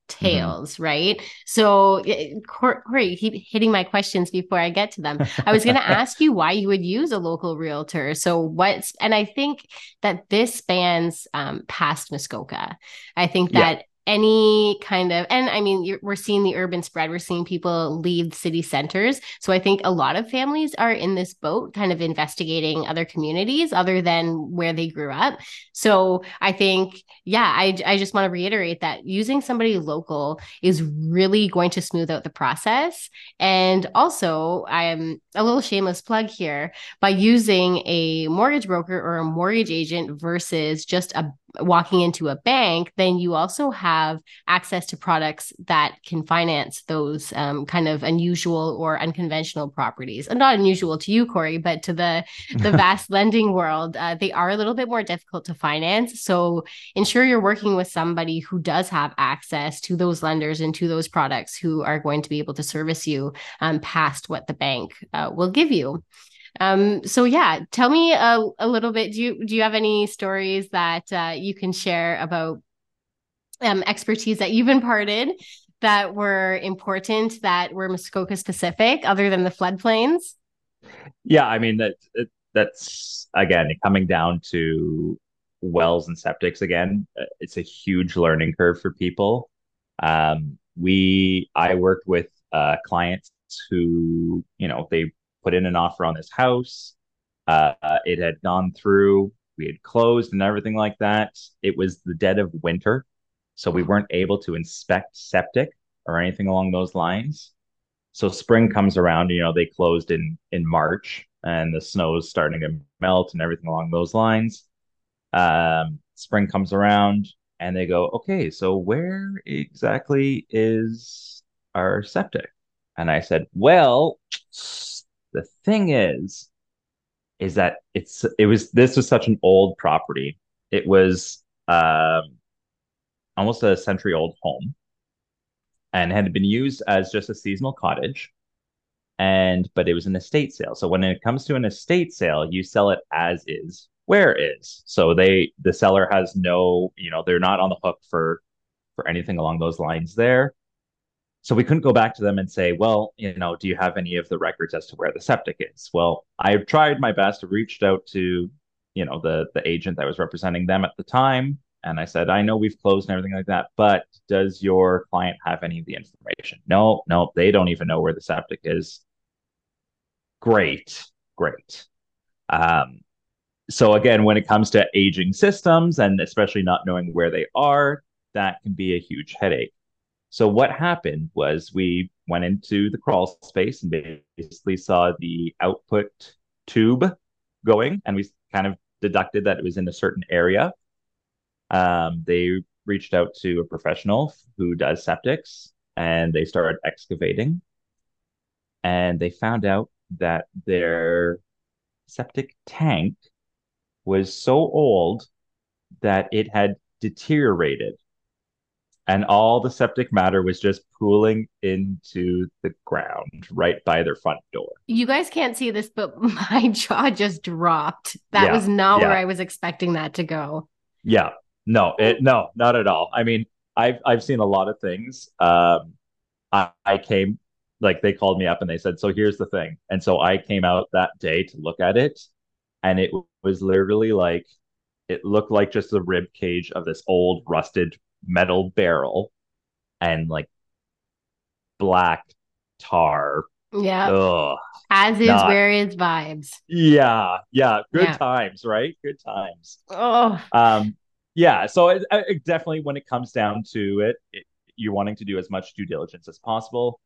entails, 0.09 0.75
mm-hmm. 0.75 0.83
right? 0.83 1.23
So, 1.45 2.03
Corey, 2.47 3.17
keep 3.17 3.35
hitting 3.35 3.71
my 3.71 3.85
questions 3.85 4.31
before 4.31 4.59
I 4.59 4.71
get 4.71 4.93
to 4.93 5.01
them. 5.01 5.19
I 5.45 5.53
was 5.53 5.65
going 5.65 5.77
to 5.77 5.89
ask 5.89 6.21
you 6.21 6.33
why 6.33 6.53
you 6.53 6.69
would 6.69 6.85
use 6.85 7.13
a 7.13 7.19
local 7.19 7.57
realtor. 7.57 8.15
So, 8.15 8.41
what's, 8.41 8.95
and 9.01 9.15
I 9.15 9.25
think 9.25 9.67
that 10.03 10.29
this 10.29 10.55
spans 10.55 11.27
um, 11.35 11.63
past 11.69 12.11
Muskoka. 12.11 12.77
I 13.17 13.27
think 13.27 13.53
that. 13.53 13.85
Any 14.07 14.79
kind 14.83 15.13
of 15.13 15.27
and 15.31 15.51
i 15.51 15.61
mean 15.61 15.99
we're 16.01 16.15
seeing 16.15 16.45
the 16.45 16.57
urban 16.57 16.83
spread. 16.83 17.11
We're 17.11 17.19
seeing 17.19 17.45
people 17.45 18.01
leave 18.01 18.35
city 18.35 18.63
centers. 18.63 19.21
So 19.41 19.53
i 19.53 19.59
think 19.59 19.81
a 19.85 19.91
lot 19.91 20.17
of 20.17 20.31
families 20.31 20.75
are 20.77 20.93
in 20.93 21.15
this 21.15 21.35
boat 21.35 21.75
kind 21.75 21.93
of 21.93 22.01
investigating 22.01 22.87
other 22.87 23.05
communities 23.05 23.73
other 23.73 24.01
than 24.03 24.53
where 24.53 24.73
they 24.73 24.89
grew 24.89 25.11
up. 25.13 25.41
So 25.73 26.23
i 26.41 26.53
think 26.53 27.03
yeah 27.25 27.53
i, 27.57 27.77
I 27.85 27.99
just 27.99 28.15
want 28.15 28.27
to 28.27 28.31
reiterate 28.31 28.81
that 28.81 29.05
using 29.05 29.41
somebody 29.41 29.79
local 29.79 30.41
is 30.63 30.83
really 30.83 31.49
going 31.49 31.71
to 31.71 31.83
smooth 31.83 32.11
out 32.11 32.23
the 32.25 32.31
process. 32.31 33.11
And 33.41 33.87
also 33.95 34.65
i 34.69 34.85
am 34.85 35.21
a 35.35 35.43
little 35.43 35.61
shameless 35.61 36.01
plug 36.01 36.27
here 36.27 36.73
by 37.01 37.09
using 37.09 37.83
a 37.87 38.29
mortgage 38.29 38.67
broker 38.67 38.99
or 38.99 39.19
a 39.19 39.25
mortgage 39.25 39.71
agent 39.71 40.21
versus 40.21 40.85
just 40.85 41.13
a 41.15 41.33
walking 41.61 42.01
into 42.01 42.29
a 42.29 42.37
bank, 42.37 42.93
then 42.97 43.19
you 43.19 43.35
also 43.35 43.71
have 43.71 44.21
access 44.47 44.87
to 44.87 44.97
products 44.97 45.53
that 45.67 45.97
can 46.07 46.25
finance 46.25 46.83
those 46.83 47.33
um, 47.35 47.67
kind 47.67 47.89
of 47.89 48.03
unusual 48.03 48.77
or 48.79 48.99
unconventional 48.99 49.69
properties. 49.69 50.29
And 50.29 50.39
not 50.39 50.59
unusual 50.59 50.99
to 50.99 51.13
you, 51.13 51.27
Corey, 51.27 51.59
but 51.59 51.83
to 51.85 51.93
the 51.93 52.25
the 52.57 52.71
vast 52.73 53.11
lending 53.11 53.53
world, 53.53 53.97
uh, 53.97 54.15
they 54.15 54.33
are 54.33 54.51
a 54.51 54.57
little 54.57 54.75
bit 54.75 54.89
more 54.89 55.03
difficult 55.03 55.45
to 55.47 55.55
finance. 55.55 56.23
So 56.23 56.65
ensure 56.95 57.25
you're 57.25 57.41
working 57.41 57.77
with 57.77 57.89
somebody 57.89 58.41
who 58.41 58.59
does 58.59 58.89
have 58.89 59.15
access 59.19 59.81
to 59.83 59.97
those 59.97 60.23
lenders 60.23 60.61
and 60.61 60.75
to 60.77 60.89
those 60.89 61.09
products 61.09 61.57
who 61.57 61.83
are 61.83 61.99
going 61.99 62.23
to 62.23 62.29
be 62.29 62.39
able 62.39 62.55
to 62.55 62.63
service 62.63 63.07
you 63.07 63.33
um, 63.61 63.81
past 63.81 64.29
what 64.29 64.47
the 64.47 64.55
bank 64.55 64.95
uh, 65.13 65.31
will 65.35 65.51
give 65.51 65.71
you. 65.71 66.03
Um, 66.61 67.05
so 67.05 67.25
yeah, 67.25 67.61
tell 67.71 67.89
me 67.89 68.13
a, 68.13 68.41
a 68.59 68.69
little 68.69 68.93
bit. 68.93 69.13
Do 69.13 69.23
you 69.23 69.45
do 69.45 69.55
you 69.55 69.63
have 69.63 69.75
any 69.75 70.07
stories 70.07 70.69
that 70.71 71.13
uh, 71.13 71.35
you 71.37 71.55
can 71.55 71.73
share 71.73 72.19
about 72.21 72.63
um, 73.61 73.83
expertise 73.87 74.39
that 74.39 74.53
you've 74.53 74.69
imparted 74.69 75.31
that 75.81 76.15
were 76.15 76.59
important 76.59 77.41
that 77.43 77.73
were 77.73 77.89
Muskoka 77.89 78.37
specific, 78.37 79.01
other 79.05 79.31
than 79.31 79.45
the 79.45 79.51
floodplains? 79.51 80.35
Yeah, 81.25 81.47
I 81.47 81.59
mean 81.59 81.79
that 81.79 81.97
that's 82.55 83.29
again 83.35 83.69
coming 83.85 84.07
down 84.07 84.41
to 84.51 85.19
wells 85.61 86.09
and 86.09 86.17
septics 86.17 86.63
again. 86.63 87.07
It's 87.41 87.57
a 87.57 87.63
huge 87.63 88.17
learning 88.17 88.55
curve 88.57 88.81
for 88.81 88.93
people. 88.93 89.51
Um, 90.03 90.59
we 90.79 91.51
I 91.55 91.75
worked 91.75 92.07
with 92.07 92.29
uh, 92.53 92.77
clients 92.87 93.31
who 93.71 94.45
you 94.59 94.69
know 94.69 94.89
they 94.91 95.13
put 95.47 95.55
in 95.55 95.65
an 95.65 95.77
offer 95.77 96.05
on 96.05 96.15
this 96.15 96.31
house. 96.33 96.95
Uh, 97.47 97.73
it 98.05 98.19
had 98.19 98.43
gone 98.43 98.73
through, 98.73 99.33
we 99.57 99.67
had 99.67 99.81
closed 99.83 100.33
and 100.33 100.43
everything 100.43 100.75
like 100.75 100.99
that. 100.99 101.39
It 101.63 101.79
was 101.79 102.03
the 102.03 102.15
dead 102.17 102.41
of 102.41 102.51
winter, 102.65 103.07
so 103.55 103.71
we 103.71 103.85
weren't 103.85 104.09
able 104.11 104.39
to 104.43 104.57
inspect 104.57 105.17
septic 105.17 105.71
or 106.05 106.19
anything 106.19 106.49
along 106.49 106.73
those 106.73 106.97
lines. 106.97 107.53
So 108.11 108.29
spring 108.29 108.71
comes 108.71 108.97
around, 108.97 109.31
you 109.31 109.41
know, 109.41 109.53
they 109.53 109.67
closed 109.67 110.11
in 110.11 110.37
in 110.51 110.69
March 110.69 111.29
and 111.45 111.73
the 111.73 111.81
snow 111.81 112.17
is 112.17 112.29
starting 112.29 112.61
to 112.63 112.81
melt 112.99 113.33
and 113.33 113.41
everything 113.41 113.69
along 113.69 113.91
those 113.93 114.15
lines. 114.15 114.65
Um, 115.33 116.01
spring 116.17 116.49
comes 116.49 116.73
around 116.73 117.29
and 117.61 117.77
they 117.77 117.87
go, 117.87 118.09
okay, 118.09 118.51
so 118.51 118.77
where 118.77 119.31
exactly 119.47 120.45
is 120.51 121.45
our 121.73 122.03
septic? 122.03 122.51
And 122.99 123.11
I 123.13 123.21
said, 123.21 123.47
well, 123.55 124.19
the 125.37 125.47
thing 125.65 125.91
is, 125.91 126.49
is 127.39 127.55
that 127.57 127.77
it's 127.95 128.25
it 128.39 128.47
was 128.47 128.71
this 128.73 128.97
was 128.97 129.07
such 129.07 129.29
an 129.29 129.39
old 129.43 129.77
property. 129.77 130.39
It 130.71 130.87
was 130.87 131.45
um, 131.69 132.39
almost 133.37 133.63
a 133.63 133.77
century 133.77 134.15
old 134.15 134.35
home, 134.43 134.75
and 135.93 136.11
had 136.11 136.33
been 136.33 136.45
used 136.45 136.83
as 136.89 137.13
just 137.13 137.29
a 137.31 137.35
seasonal 137.35 137.75
cottage. 137.75 138.33
And 139.19 139.69
but 139.75 139.89
it 139.89 139.95
was 139.95 140.07
an 140.07 140.17
estate 140.17 140.55
sale. 140.55 140.75
So 140.75 140.89
when 140.89 141.05
it 141.05 141.23
comes 141.23 141.45
to 141.45 141.55
an 141.55 141.65
estate 141.65 142.13
sale, 142.13 142.49
you 142.51 142.63
sell 142.63 142.91
it 142.91 143.01
as 143.13 143.45
is, 143.47 143.89
where 144.07 144.35
is. 144.35 144.83
So 144.87 145.15
they 145.15 145.53
the 145.61 145.73
seller 145.73 146.09
has 146.11 146.35
no, 146.35 146.93
you 146.97 147.11
know, 147.11 147.23
they're 147.27 147.39
not 147.39 147.61
on 147.61 147.71
the 147.71 147.77
hook 147.85 147.99
for 148.11 148.43
for 148.95 149.07
anything 149.07 149.39
along 149.39 149.59
those 149.59 149.79
lines 149.79 150.15
there. 150.15 150.55
So 151.47 151.55
we 151.55 151.63
couldn't 151.63 151.85
go 151.85 151.93
back 151.93 152.13
to 152.17 152.25
them 152.25 152.41
and 152.41 152.51
say, 152.51 152.73
well, 152.73 153.15
you 153.17 153.33
know, 153.35 153.55
do 153.55 153.69
you 153.69 153.77
have 153.77 153.97
any 153.97 154.17
of 154.17 154.29
the 154.29 154.37
records 154.37 154.75
as 154.75 154.87
to 154.89 154.97
where 154.97 155.13
the 155.13 155.21
septic 155.21 155.55
is? 155.61 155.89
Well, 155.95 156.27
I 156.41 156.57
tried 156.57 156.99
my 156.99 157.13
best, 157.13 157.45
reached 157.45 157.85
out 157.85 158.05
to, 158.07 158.51
you 158.95 159.05
know, 159.05 159.21
the 159.21 159.47
the 159.55 159.63
agent 159.65 159.97
that 159.99 160.09
was 160.09 160.19
representing 160.19 160.67
them 160.67 160.85
at 160.85 160.91
the 160.97 161.05
time, 161.05 161.61
and 161.85 162.01
I 162.01 162.05
said, 162.05 162.31
I 162.31 162.43
know 162.43 162.57
we've 162.57 162.77
closed 162.83 163.09
and 163.09 163.17
everything 163.17 163.37
like 163.37 163.47
that, 163.47 163.67
but 163.77 164.07
does 164.29 164.61
your 164.61 165.07
client 165.09 165.37
have 165.45 165.63
any 165.63 165.79
of 165.79 165.87
the 165.87 165.95
information? 165.95 166.59
No, 166.67 167.03
no, 167.07 167.31
they 167.37 167.53
don't 167.53 167.69
even 167.69 167.87
know 167.87 168.01
where 168.01 168.13
the 168.13 168.21
septic 168.21 168.59
is. 168.65 169.05
Great, 170.41 171.05
great. 171.37 171.85
Um, 172.49 173.03
so 173.71 173.93
again, 173.93 174.25
when 174.25 174.37
it 174.37 174.49
comes 174.49 174.71
to 174.71 174.85
aging 174.95 175.33
systems 175.33 176.01
and 176.01 176.21
especially 176.21 176.63
not 176.63 176.81
knowing 176.87 177.13
where 177.13 177.31
they 177.31 177.47
are, 177.55 178.03
that 178.35 178.61
can 178.65 178.73
be 178.73 178.97
a 178.97 178.99
huge 178.99 179.37
headache. 179.39 179.73
So 180.37 180.47
what 180.49 180.71
happened 180.71 181.31
was 181.33 181.73
we 181.73 182.11
went 182.29 182.45
into 182.45 182.91
the 182.91 182.99
crawl 182.99 183.39
space 183.43 183.83
and 183.83 184.21
basically 184.37 184.77
saw 184.77 185.13
the 185.19 185.55
output 185.63 186.11
tube 186.67 187.11
going, 187.65 188.03
and 188.05 188.15
we 188.15 188.29
kind 188.53 188.67
of 188.67 188.77
deducted 189.01 189.45
that 189.45 189.57
it 189.57 189.65
was 189.65 189.79
in 189.79 189.89
a 189.89 189.93
certain 189.95 190.25
area. 190.29 190.75
Um, 191.71 192.23
they 192.27 192.63
reached 192.85 193.15
out 193.15 193.33
to 193.41 193.61
a 193.61 193.65
professional 193.65 194.35
who 194.59 194.75
does 194.75 195.07
septics, 195.07 195.73
and 195.97 196.35
they 196.35 196.45
started 196.45 196.81
excavating, 196.85 197.63
and 198.85 199.19
they 199.19 199.31
found 199.31 199.65
out 199.65 199.89
that 200.19 200.49
their 200.67 201.39
septic 202.09 202.55
tank 202.67 203.17
was 204.05 204.35
so 204.35 204.57
old 204.57 205.27
that 206.03 206.29
it 206.31 206.53
had 206.53 206.75
deteriorated 207.01 207.95
and 209.09 209.25
all 209.25 209.61
the 209.61 209.71
septic 209.71 210.13
matter 210.13 210.43
was 210.43 210.59
just 210.59 210.83
pooling 210.99 211.47
into 211.63 212.49
the 212.63 212.73
ground 212.85 213.47
right 213.51 213.85
by 213.85 214.03
their 214.03 214.17
front 214.17 214.41
door. 214.53 214.69
You 214.87 215.07
guys 215.07 215.31
can't 215.31 215.57
see 215.57 215.71
this, 215.71 215.89
but 215.89 216.21
my 216.51 216.69
jaw 216.73 217.11
just 217.11 217.43
dropped. 217.43 218.17
That 218.33 218.47
yeah, 218.47 218.53
was 218.53 218.69
not 218.69 219.01
yeah. 219.01 219.09
where 219.09 219.17
I 219.17 219.25
was 219.25 219.41
expecting 219.41 219.93
that 219.95 220.15
to 220.15 220.25
go. 220.25 220.69
Yeah, 221.05 221.31
no, 221.67 221.95
it 221.99 222.23
no, 222.23 222.49
not 222.57 222.77
at 222.77 222.87
all. 222.87 223.11
I 223.13 223.23
mean, 223.23 223.47
I've 223.77 223.99
I've 224.05 224.25
seen 224.25 224.41
a 224.41 224.45
lot 224.47 224.69
of 224.69 224.79
things. 224.81 225.29
Um, 225.39 225.95
I, 226.53 226.71
I 226.85 226.99
came 226.99 227.39
like 227.81 228.03
they 228.03 228.13
called 228.13 228.39
me 228.39 228.47
up 228.47 228.61
and 228.61 228.71
they 228.71 228.79
said, 228.79 228.99
"So 228.99 229.13
here's 229.13 229.37
the 229.37 229.47
thing," 229.47 229.77
and 229.91 230.03
so 230.03 230.21
I 230.21 230.39
came 230.39 230.65
out 230.65 230.89
that 230.93 231.11
day 231.21 231.45
to 231.45 231.57
look 231.59 231.79
at 231.81 231.97
it, 231.97 232.19
and 232.83 232.99
it 232.99 233.11
was 233.45 233.63
literally 233.63 234.13
like 234.13 234.47
it 235.09 235.25
looked 235.25 235.53
like 235.53 235.71
just 235.71 235.91
the 235.91 236.03
rib 236.03 236.25
cage 236.35 236.73
of 236.73 236.85
this 236.85 237.03
old 237.07 237.45
rusted 237.47 237.97
metal 238.25 238.71
barrel 238.71 239.33
and 240.01 240.29
like 240.29 240.49
black 241.79 242.25
tar. 242.79 243.45
Yeah. 243.73 244.11
Ugh, 244.11 244.59
As 244.91 245.21
is 245.21 245.27
not... 245.27 245.49
where 245.49 245.71
is 245.71 245.97
vibes. 245.97 246.51
Yeah. 246.69 247.39
Yeah. 247.51 247.83
Good 247.93 248.05
yeah. 248.05 248.17
times, 248.17 248.65
right? 248.65 248.97
Good 249.05 249.21
times. 249.23 249.79
Oh. 249.91 250.41
Um, 250.53 250.97
yeah. 251.35 251.67
So 251.67 251.89
it, 251.91 252.05
it 252.11 252.45
definitely, 252.45 252.81
when 252.81 252.97
it 252.97 253.07
comes 253.07 253.33
down 253.33 253.65
to 253.73 254.01
it, 254.01 254.17
it, 254.33 254.45
you're 254.77 254.95
wanting 254.95 255.17
to 255.17 255.25
do 255.25 255.39
as 255.39 255.51
much 255.51 255.75
due 255.75 255.87
diligence 255.87 256.29
as 256.29 256.39
possible. 256.39 257.01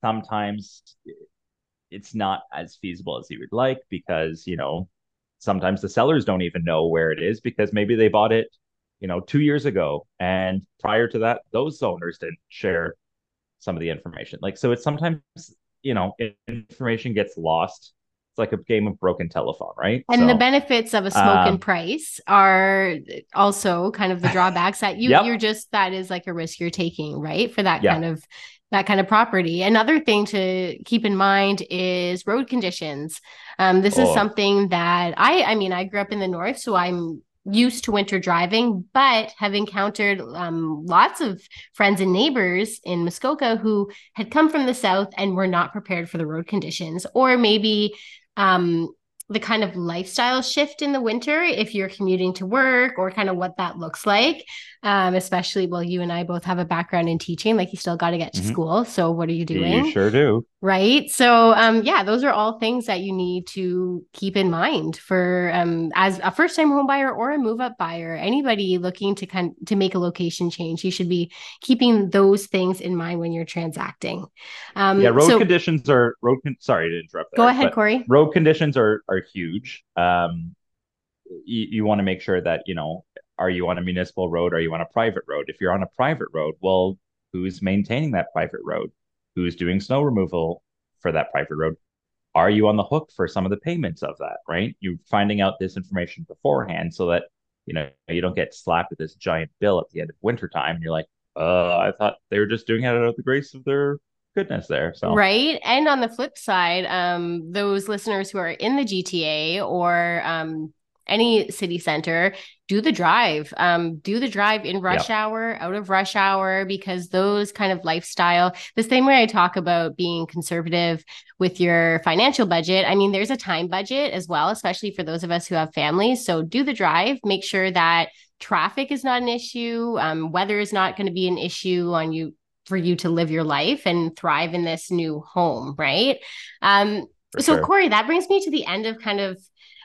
Sometimes 0.00 0.82
it's 1.90 2.14
not 2.14 2.42
as 2.52 2.76
feasible 2.76 3.18
as 3.18 3.26
you 3.30 3.38
would 3.40 3.52
like 3.52 3.78
because, 3.88 4.46
you 4.46 4.56
know, 4.56 4.88
sometimes 5.38 5.80
the 5.80 5.88
sellers 5.88 6.24
don't 6.24 6.42
even 6.42 6.64
know 6.64 6.86
where 6.86 7.12
it 7.12 7.22
is 7.22 7.40
because 7.40 7.72
maybe 7.72 7.94
they 7.94 8.08
bought 8.08 8.32
it 8.32 8.48
you 9.00 9.08
know, 9.08 9.20
two 9.20 9.40
years 9.40 9.66
ago. 9.66 10.06
And 10.20 10.62
prior 10.80 11.08
to 11.08 11.18
that, 11.20 11.42
those 11.52 11.82
owners 11.82 12.18
didn't 12.18 12.38
share 12.48 12.94
some 13.58 13.76
of 13.76 13.80
the 13.80 13.90
information. 13.90 14.38
Like, 14.42 14.56
so 14.56 14.72
it's 14.72 14.82
sometimes, 14.82 15.20
you 15.82 15.94
know, 15.94 16.14
information 16.48 17.14
gets 17.14 17.36
lost. 17.36 17.92
It's 18.32 18.38
like 18.38 18.52
a 18.52 18.62
game 18.62 18.86
of 18.86 18.98
broken 19.00 19.28
telephone, 19.28 19.72
right? 19.78 20.04
And 20.10 20.22
so, 20.22 20.26
the 20.26 20.34
benefits 20.34 20.92
of 20.92 21.06
a 21.06 21.10
smoke 21.10 21.24
um, 21.24 21.48
and 21.48 21.60
price 21.60 22.20
are 22.26 22.96
also 23.34 23.90
kind 23.92 24.12
of 24.12 24.20
the 24.20 24.28
drawbacks 24.28 24.80
that 24.80 24.98
you 24.98 25.10
yep. 25.10 25.24
you're 25.24 25.38
just 25.38 25.70
that 25.72 25.94
is 25.94 26.10
like 26.10 26.26
a 26.26 26.34
risk 26.34 26.60
you're 26.60 26.68
taking, 26.68 27.18
right? 27.18 27.52
For 27.54 27.62
that 27.62 27.82
kind 27.82 28.04
of 28.04 28.22
that 28.72 28.86
kind 28.86 29.00
of 29.00 29.06
property. 29.06 29.62
Another 29.62 30.00
thing 30.00 30.26
to 30.26 30.78
keep 30.84 31.04
in 31.04 31.16
mind 31.16 31.62
is 31.70 32.26
road 32.26 32.48
conditions. 32.48 33.20
Um, 33.58 33.80
this 33.80 33.98
oh. 33.98 34.02
is 34.02 34.12
something 34.12 34.68
that 34.68 35.14
I, 35.16 35.44
I 35.44 35.54
mean, 35.54 35.72
I 35.72 35.84
grew 35.84 36.00
up 36.00 36.10
in 36.10 36.18
the 36.18 36.28
north, 36.28 36.58
so 36.58 36.74
I'm 36.74 37.22
used 37.50 37.84
to 37.84 37.92
winter 37.92 38.18
driving, 38.18 38.84
but 38.92 39.32
have 39.38 39.54
encountered 39.54 40.20
um, 40.20 40.84
lots 40.86 41.20
of 41.20 41.40
friends 41.74 42.00
and 42.00 42.12
neighbors 42.12 42.80
in 42.84 43.04
Muskoka 43.04 43.56
who 43.56 43.90
had 44.14 44.30
come 44.30 44.50
from 44.50 44.66
the 44.66 44.74
south 44.74 45.08
and 45.16 45.36
were 45.36 45.46
not 45.46 45.72
prepared 45.72 46.10
for 46.10 46.18
the 46.18 46.26
road 46.26 46.46
conditions, 46.46 47.06
or 47.14 47.36
maybe 47.36 47.94
um, 48.36 48.88
the 49.28 49.40
kind 49.40 49.64
of 49.64 49.74
lifestyle 49.74 50.42
shift 50.42 50.82
in 50.82 50.92
the 50.92 51.00
winter 51.00 51.42
if 51.42 51.74
you're 51.74 51.88
commuting 51.88 52.32
to 52.34 52.46
work 52.46 52.94
or 52.96 53.10
kind 53.10 53.28
of 53.28 53.36
what 53.36 53.56
that 53.56 53.76
looks 53.76 54.06
like 54.06 54.44
um, 54.86 55.16
especially 55.16 55.66
well 55.66 55.82
you 55.82 56.00
and 56.00 56.12
i 56.12 56.22
both 56.22 56.44
have 56.44 56.60
a 56.60 56.64
background 56.64 57.08
in 57.08 57.18
teaching 57.18 57.56
like 57.56 57.72
you 57.72 57.76
still 57.76 57.96
got 57.96 58.10
to 58.10 58.18
get 58.18 58.32
to 58.32 58.40
mm-hmm. 58.40 58.52
school 58.52 58.84
so 58.84 59.10
what 59.10 59.28
are 59.28 59.32
you 59.32 59.44
doing? 59.44 59.84
you 59.86 59.90
sure 59.90 60.10
do. 60.10 60.46
Right? 60.62 61.10
So 61.10 61.52
um, 61.54 61.82
yeah 61.82 62.04
those 62.04 62.22
are 62.22 62.32
all 62.32 62.58
things 62.58 62.86
that 62.86 63.00
you 63.00 63.12
need 63.12 63.48
to 63.48 64.04
keep 64.12 64.36
in 64.36 64.48
mind 64.50 64.96
for 64.96 65.50
um, 65.52 65.90
as 65.96 66.20
a 66.22 66.30
first 66.30 66.54
time 66.54 66.70
home 66.70 66.86
buyer 66.86 67.12
or 67.12 67.32
a 67.32 67.38
move 67.38 67.60
up 67.60 67.76
buyer 67.78 68.14
anybody 68.14 68.78
looking 68.78 69.16
to 69.16 69.26
kind 69.26 69.54
to 69.66 69.74
make 69.74 69.94
a 69.94 69.98
location 69.98 70.50
change 70.50 70.84
you 70.84 70.90
should 70.92 71.08
be 71.08 71.32
keeping 71.60 72.10
those 72.10 72.46
things 72.46 72.80
in 72.80 72.94
mind 72.96 73.18
when 73.18 73.32
you're 73.32 73.44
transacting. 73.44 74.24
Um, 74.76 75.00
yeah 75.00 75.08
road 75.08 75.26
so, 75.26 75.38
conditions 75.38 75.90
are 75.90 76.16
road 76.22 76.38
con- 76.44 76.56
sorry 76.60 76.90
to 76.90 77.00
interrupt 77.00 77.32
there, 77.34 77.44
go 77.44 77.48
ahead 77.48 77.72
corey. 77.72 78.04
road 78.08 78.30
conditions 78.30 78.76
are 78.76 79.02
are 79.08 79.22
huge. 79.34 79.84
Um, 79.96 80.54
you, 81.44 81.66
you 81.70 81.84
want 81.84 81.98
to 81.98 82.04
make 82.04 82.20
sure 82.20 82.40
that 82.40 82.62
you 82.66 82.76
know 82.76 83.04
are 83.38 83.50
you 83.50 83.68
on 83.68 83.78
a 83.78 83.82
municipal 83.82 84.30
road? 84.30 84.52
Are 84.54 84.60
you 84.60 84.72
on 84.74 84.80
a 84.80 84.86
private 84.86 85.24
road? 85.28 85.46
If 85.48 85.60
you're 85.60 85.72
on 85.72 85.82
a 85.82 85.88
private 85.96 86.28
road, 86.32 86.54
well, 86.60 86.98
who's 87.32 87.62
maintaining 87.62 88.12
that 88.12 88.32
private 88.32 88.60
road? 88.64 88.90
Who's 89.34 89.56
doing 89.56 89.80
snow 89.80 90.02
removal 90.02 90.62
for 91.00 91.12
that 91.12 91.30
private 91.30 91.56
road? 91.56 91.76
Are 92.34 92.50
you 92.50 92.68
on 92.68 92.76
the 92.76 92.84
hook 92.84 93.10
for 93.14 93.28
some 93.28 93.44
of 93.44 93.50
the 93.50 93.56
payments 93.56 94.02
of 94.02 94.16
that? 94.18 94.38
Right? 94.48 94.76
You're 94.80 94.96
finding 95.10 95.40
out 95.40 95.58
this 95.58 95.76
information 95.76 96.24
beforehand 96.28 96.94
so 96.94 97.06
that 97.08 97.24
you 97.66 97.74
know 97.74 97.88
you 98.08 98.20
don't 98.20 98.36
get 98.36 98.54
slapped 98.54 98.90
with 98.90 98.98
this 98.98 99.14
giant 99.14 99.50
bill 99.60 99.80
at 99.80 99.90
the 99.90 100.00
end 100.00 100.10
of 100.10 100.16
wintertime 100.22 100.76
and 100.76 100.82
you're 100.82 100.92
like, 100.92 101.06
uh, 101.36 101.78
I 101.78 101.92
thought 101.98 102.16
they 102.30 102.38
were 102.38 102.46
just 102.46 102.66
doing 102.66 102.84
it 102.84 102.88
out 102.88 102.96
of 102.96 103.16
the 103.16 103.22
grace 103.22 103.54
of 103.54 103.64
their 103.64 103.98
goodness 104.34 104.66
there. 104.66 104.94
So 104.94 105.14
right. 105.14 105.60
And 105.64 105.88
on 105.88 106.00
the 106.00 106.08
flip 106.08 106.38
side, 106.38 106.86
um, 106.86 107.52
those 107.52 107.88
listeners 107.88 108.30
who 108.30 108.38
are 108.38 108.50
in 108.50 108.76
the 108.76 108.84
GTA 108.84 109.66
or 109.66 110.22
um 110.24 110.72
any 111.06 111.50
city 111.50 111.78
center, 111.78 112.34
do 112.68 112.80
the 112.80 112.92
drive. 112.92 113.52
Um, 113.56 113.98
do 113.98 114.18
the 114.18 114.28
drive 114.28 114.64
in 114.64 114.80
rush 114.80 115.08
yep. 115.08 115.18
hour, 115.18 115.56
out 115.60 115.74
of 115.74 115.88
rush 115.88 116.16
hour, 116.16 116.64
because 116.64 117.08
those 117.08 117.52
kind 117.52 117.72
of 117.72 117.84
lifestyle, 117.84 118.54
the 118.74 118.82
same 118.82 119.06
way 119.06 119.22
I 119.22 119.26
talk 119.26 119.56
about 119.56 119.96
being 119.96 120.26
conservative 120.26 121.04
with 121.38 121.60
your 121.60 122.00
financial 122.04 122.46
budget, 122.46 122.84
I 122.88 122.94
mean, 122.94 123.12
there's 123.12 123.30
a 123.30 123.36
time 123.36 123.68
budget 123.68 124.12
as 124.12 124.26
well, 124.26 124.48
especially 124.48 124.92
for 124.92 125.02
those 125.02 125.22
of 125.22 125.30
us 125.30 125.46
who 125.46 125.54
have 125.54 125.74
families. 125.74 126.24
So 126.24 126.42
do 126.42 126.64
the 126.64 126.72
drive, 126.72 127.18
make 127.24 127.44
sure 127.44 127.70
that 127.70 128.08
traffic 128.40 128.90
is 128.90 129.04
not 129.04 129.22
an 129.22 129.28
issue, 129.28 129.96
um, 129.98 130.32
weather 130.32 130.58
is 130.58 130.72
not 130.72 130.96
going 130.96 131.06
to 131.06 131.12
be 131.12 131.28
an 131.28 131.38
issue 131.38 131.92
on 131.92 132.12
you 132.12 132.34
for 132.66 132.76
you 132.76 132.96
to 132.96 133.08
live 133.08 133.30
your 133.30 133.44
life 133.44 133.86
and 133.86 134.16
thrive 134.16 134.52
in 134.52 134.64
this 134.64 134.90
new 134.90 135.20
home, 135.20 135.74
right? 135.78 136.18
Um, 136.62 137.06
so, 137.38 137.54
sure. 137.54 137.62
Corey, 137.62 137.88
that 137.88 138.06
brings 138.06 138.28
me 138.28 138.42
to 138.44 138.50
the 138.50 138.66
end 138.66 138.86
of 138.86 138.98
kind 138.98 139.20
of 139.20 139.38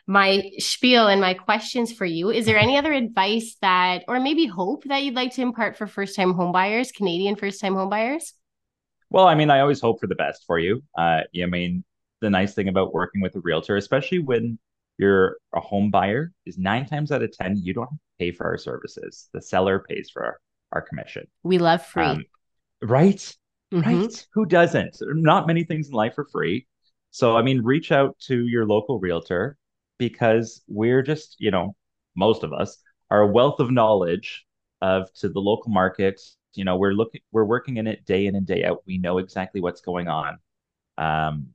my 0.07 0.51
spiel 0.57 1.07
and 1.07 1.21
my 1.21 1.33
questions 1.33 1.93
for 1.93 2.05
you. 2.05 2.29
Is 2.29 2.45
there 2.45 2.57
any 2.57 2.77
other 2.77 2.93
advice 2.93 3.57
that, 3.61 4.03
or 4.07 4.19
maybe 4.19 4.45
hope 4.45 4.83
that 4.85 5.03
you'd 5.03 5.15
like 5.15 5.33
to 5.35 5.41
impart 5.41 5.77
for 5.77 5.87
first 5.87 6.15
time 6.15 6.33
homebuyers, 6.33 6.93
Canadian 6.93 7.35
first 7.35 7.61
time 7.61 7.75
homebuyers? 7.75 8.33
Well, 9.09 9.27
I 9.27 9.35
mean, 9.35 9.49
I 9.49 9.59
always 9.59 9.81
hope 9.81 9.99
for 9.99 10.07
the 10.07 10.15
best 10.15 10.45
for 10.47 10.57
you. 10.57 10.83
Uh, 10.97 11.21
I 11.41 11.45
mean, 11.45 11.83
the 12.21 12.29
nice 12.29 12.53
thing 12.53 12.67
about 12.67 12.93
working 12.93 13.21
with 13.21 13.35
a 13.35 13.39
realtor, 13.41 13.75
especially 13.75 14.19
when 14.19 14.57
you're 14.97 15.37
a 15.53 15.59
home 15.59 15.91
buyer, 15.91 16.31
is 16.45 16.57
nine 16.57 16.85
times 16.85 17.11
out 17.11 17.21
of 17.21 17.31
10, 17.31 17.57
you 17.57 17.73
don't 17.73 17.85
have 17.85 17.91
to 17.91 17.99
pay 18.19 18.31
for 18.31 18.45
our 18.45 18.57
services. 18.57 19.27
The 19.33 19.41
seller 19.41 19.79
pays 19.79 20.09
for 20.11 20.23
our, 20.23 20.39
our 20.71 20.81
commission. 20.81 21.27
We 21.43 21.57
love 21.57 21.85
free. 21.85 22.03
Um, 22.03 22.25
right? 22.81 23.35
Mm-hmm. 23.73 24.01
Right. 24.01 24.27
Who 24.33 24.45
doesn't? 24.45 24.97
Not 25.01 25.47
many 25.47 25.63
things 25.63 25.87
in 25.87 25.93
life 25.93 26.17
are 26.17 26.27
free. 26.31 26.67
So, 27.11 27.35
I 27.35 27.41
mean, 27.41 27.61
reach 27.61 27.91
out 27.91 28.17
to 28.27 28.45
your 28.47 28.65
local 28.65 28.99
realtor 28.99 29.57
because 30.01 30.63
we're 30.67 31.03
just, 31.03 31.35
you 31.37 31.51
know, 31.51 31.75
most 32.15 32.41
of 32.41 32.51
us 32.53 32.79
are 33.11 33.21
a 33.21 33.27
wealth 33.27 33.59
of 33.59 33.69
knowledge 33.69 34.47
of 34.81 35.13
to 35.13 35.29
the 35.29 35.39
local 35.39 35.71
market. 35.71 36.19
You 36.55 36.65
know, 36.65 36.75
we're 36.75 36.93
looking, 36.93 37.21
we're 37.31 37.45
working 37.45 37.77
in 37.77 37.85
it 37.85 38.03
day 38.03 38.25
in 38.25 38.35
and 38.35 38.47
day 38.47 38.63
out. 38.63 38.81
We 38.87 38.97
know 38.97 39.19
exactly 39.19 39.61
what's 39.61 39.81
going 39.81 40.07
on, 40.07 40.39
um, 40.97 41.49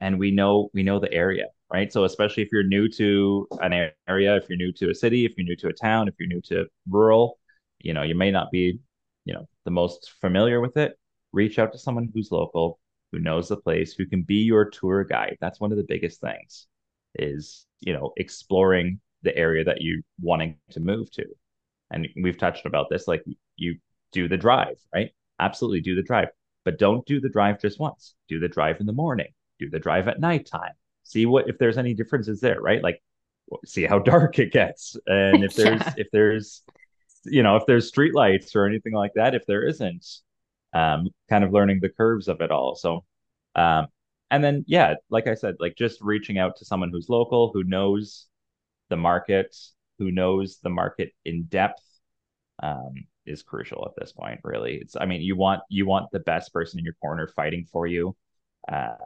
and 0.00 0.18
we 0.18 0.32
know 0.32 0.68
we 0.74 0.82
know 0.82 0.98
the 0.98 1.12
area, 1.12 1.44
right? 1.72 1.92
So 1.92 2.02
especially 2.02 2.42
if 2.42 2.48
you're 2.50 2.64
new 2.64 2.88
to 2.88 3.46
an 3.60 3.72
area, 4.08 4.34
if 4.36 4.48
you're 4.48 4.58
new 4.58 4.72
to 4.72 4.90
a 4.90 4.94
city, 4.96 5.24
if 5.24 5.34
you're 5.36 5.46
new 5.46 5.54
to 5.58 5.68
a 5.68 5.72
town, 5.72 6.08
if 6.08 6.14
you're 6.18 6.28
new 6.28 6.40
to 6.48 6.66
rural, 6.90 7.38
you 7.78 7.94
know, 7.94 8.02
you 8.02 8.16
may 8.16 8.32
not 8.32 8.50
be, 8.50 8.80
you 9.26 9.32
know, 9.32 9.48
the 9.64 9.70
most 9.70 10.10
familiar 10.20 10.60
with 10.60 10.76
it. 10.76 10.98
Reach 11.32 11.60
out 11.60 11.70
to 11.70 11.78
someone 11.78 12.10
who's 12.12 12.32
local, 12.32 12.80
who 13.12 13.20
knows 13.20 13.48
the 13.48 13.56
place, 13.56 13.94
who 13.94 14.06
can 14.06 14.22
be 14.22 14.42
your 14.42 14.68
tour 14.68 15.04
guide. 15.04 15.36
That's 15.40 15.60
one 15.60 15.70
of 15.70 15.78
the 15.78 15.86
biggest 15.88 16.20
things 16.20 16.66
is 17.16 17.66
you 17.80 17.92
know 17.92 18.12
exploring 18.16 19.00
the 19.22 19.36
area 19.36 19.64
that 19.64 19.80
you 19.80 20.02
wanting 20.20 20.56
to 20.70 20.80
move 20.80 21.10
to. 21.12 21.24
And 21.90 22.08
we've 22.22 22.38
touched 22.38 22.66
about 22.66 22.88
this 22.90 23.06
like 23.06 23.22
you 23.56 23.76
do 24.12 24.28
the 24.28 24.36
drive 24.36 24.76
right? 24.94 25.10
Absolutely 25.38 25.80
do 25.80 25.94
the 25.94 26.02
drive 26.02 26.28
but 26.64 26.78
don't 26.78 27.04
do 27.06 27.20
the 27.20 27.28
drive 27.28 27.60
just 27.60 27.80
once. 27.80 28.14
Do 28.28 28.38
the 28.38 28.48
drive 28.48 28.80
in 28.80 28.86
the 28.86 28.92
morning. 28.92 29.32
Do 29.58 29.68
the 29.68 29.78
drive 29.78 30.08
at 30.08 30.20
nighttime. 30.20 30.72
See 31.04 31.26
what 31.26 31.48
if 31.48 31.58
there's 31.58 31.78
any 31.78 31.94
differences 31.94 32.40
there 32.40 32.60
right? 32.60 32.82
Like 32.82 33.02
see 33.64 33.84
how 33.84 33.98
dark 34.00 34.38
it 34.38 34.52
gets. 34.52 34.96
And 35.06 35.44
if 35.44 35.54
there's 35.54 35.80
yeah. 35.86 35.94
if 35.96 36.08
there's 36.12 36.62
you 37.24 37.42
know 37.42 37.56
if 37.56 37.66
there's 37.66 37.88
street 37.88 38.14
lights 38.14 38.56
or 38.56 38.66
anything 38.66 38.92
like 38.94 39.12
that 39.14 39.34
if 39.34 39.46
there 39.46 39.64
isn't 39.64 40.04
um 40.74 41.08
kind 41.28 41.44
of 41.44 41.52
learning 41.52 41.78
the 41.80 41.88
curves 41.88 42.28
of 42.28 42.40
it 42.40 42.50
all. 42.50 42.74
So 42.74 43.04
um 43.54 43.88
and 44.32 44.42
then 44.42 44.64
yeah 44.66 44.94
like 45.10 45.28
i 45.28 45.34
said 45.34 45.54
like 45.60 45.76
just 45.76 46.00
reaching 46.00 46.38
out 46.38 46.56
to 46.56 46.64
someone 46.64 46.90
who's 46.90 47.08
local 47.08 47.52
who 47.52 47.62
knows 47.62 48.26
the 48.88 48.96
market 48.96 49.54
who 49.98 50.10
knows 50.10 50.58
the 50.62 50.70
market 50.70 51.12
in 51.24 51.44
depth 51.44 51.82
um, 52.62 52.94
is 53.26 53.42
crucial 53.42 53.84
at 53.86 54.00
this 54.00 54.12
point 54.12 54.40
really. 54.42 54.76
It's 54.76 54.96
i 55.00 55.04
mean 55.04 55.20
you 55.20 55.36
want 55.36 55.60
you 55.68 55.86
want 55.86 56.10
the 56.10 56.20
best 56.20 56.52
person 56.52 56.78
in 56.78 56.84
your 56.84 56.94
corner 56.94 57.28
fighting 57.28 57.66
for 57.70 57.86
you 57.86 58.16
um, 58.72 58.96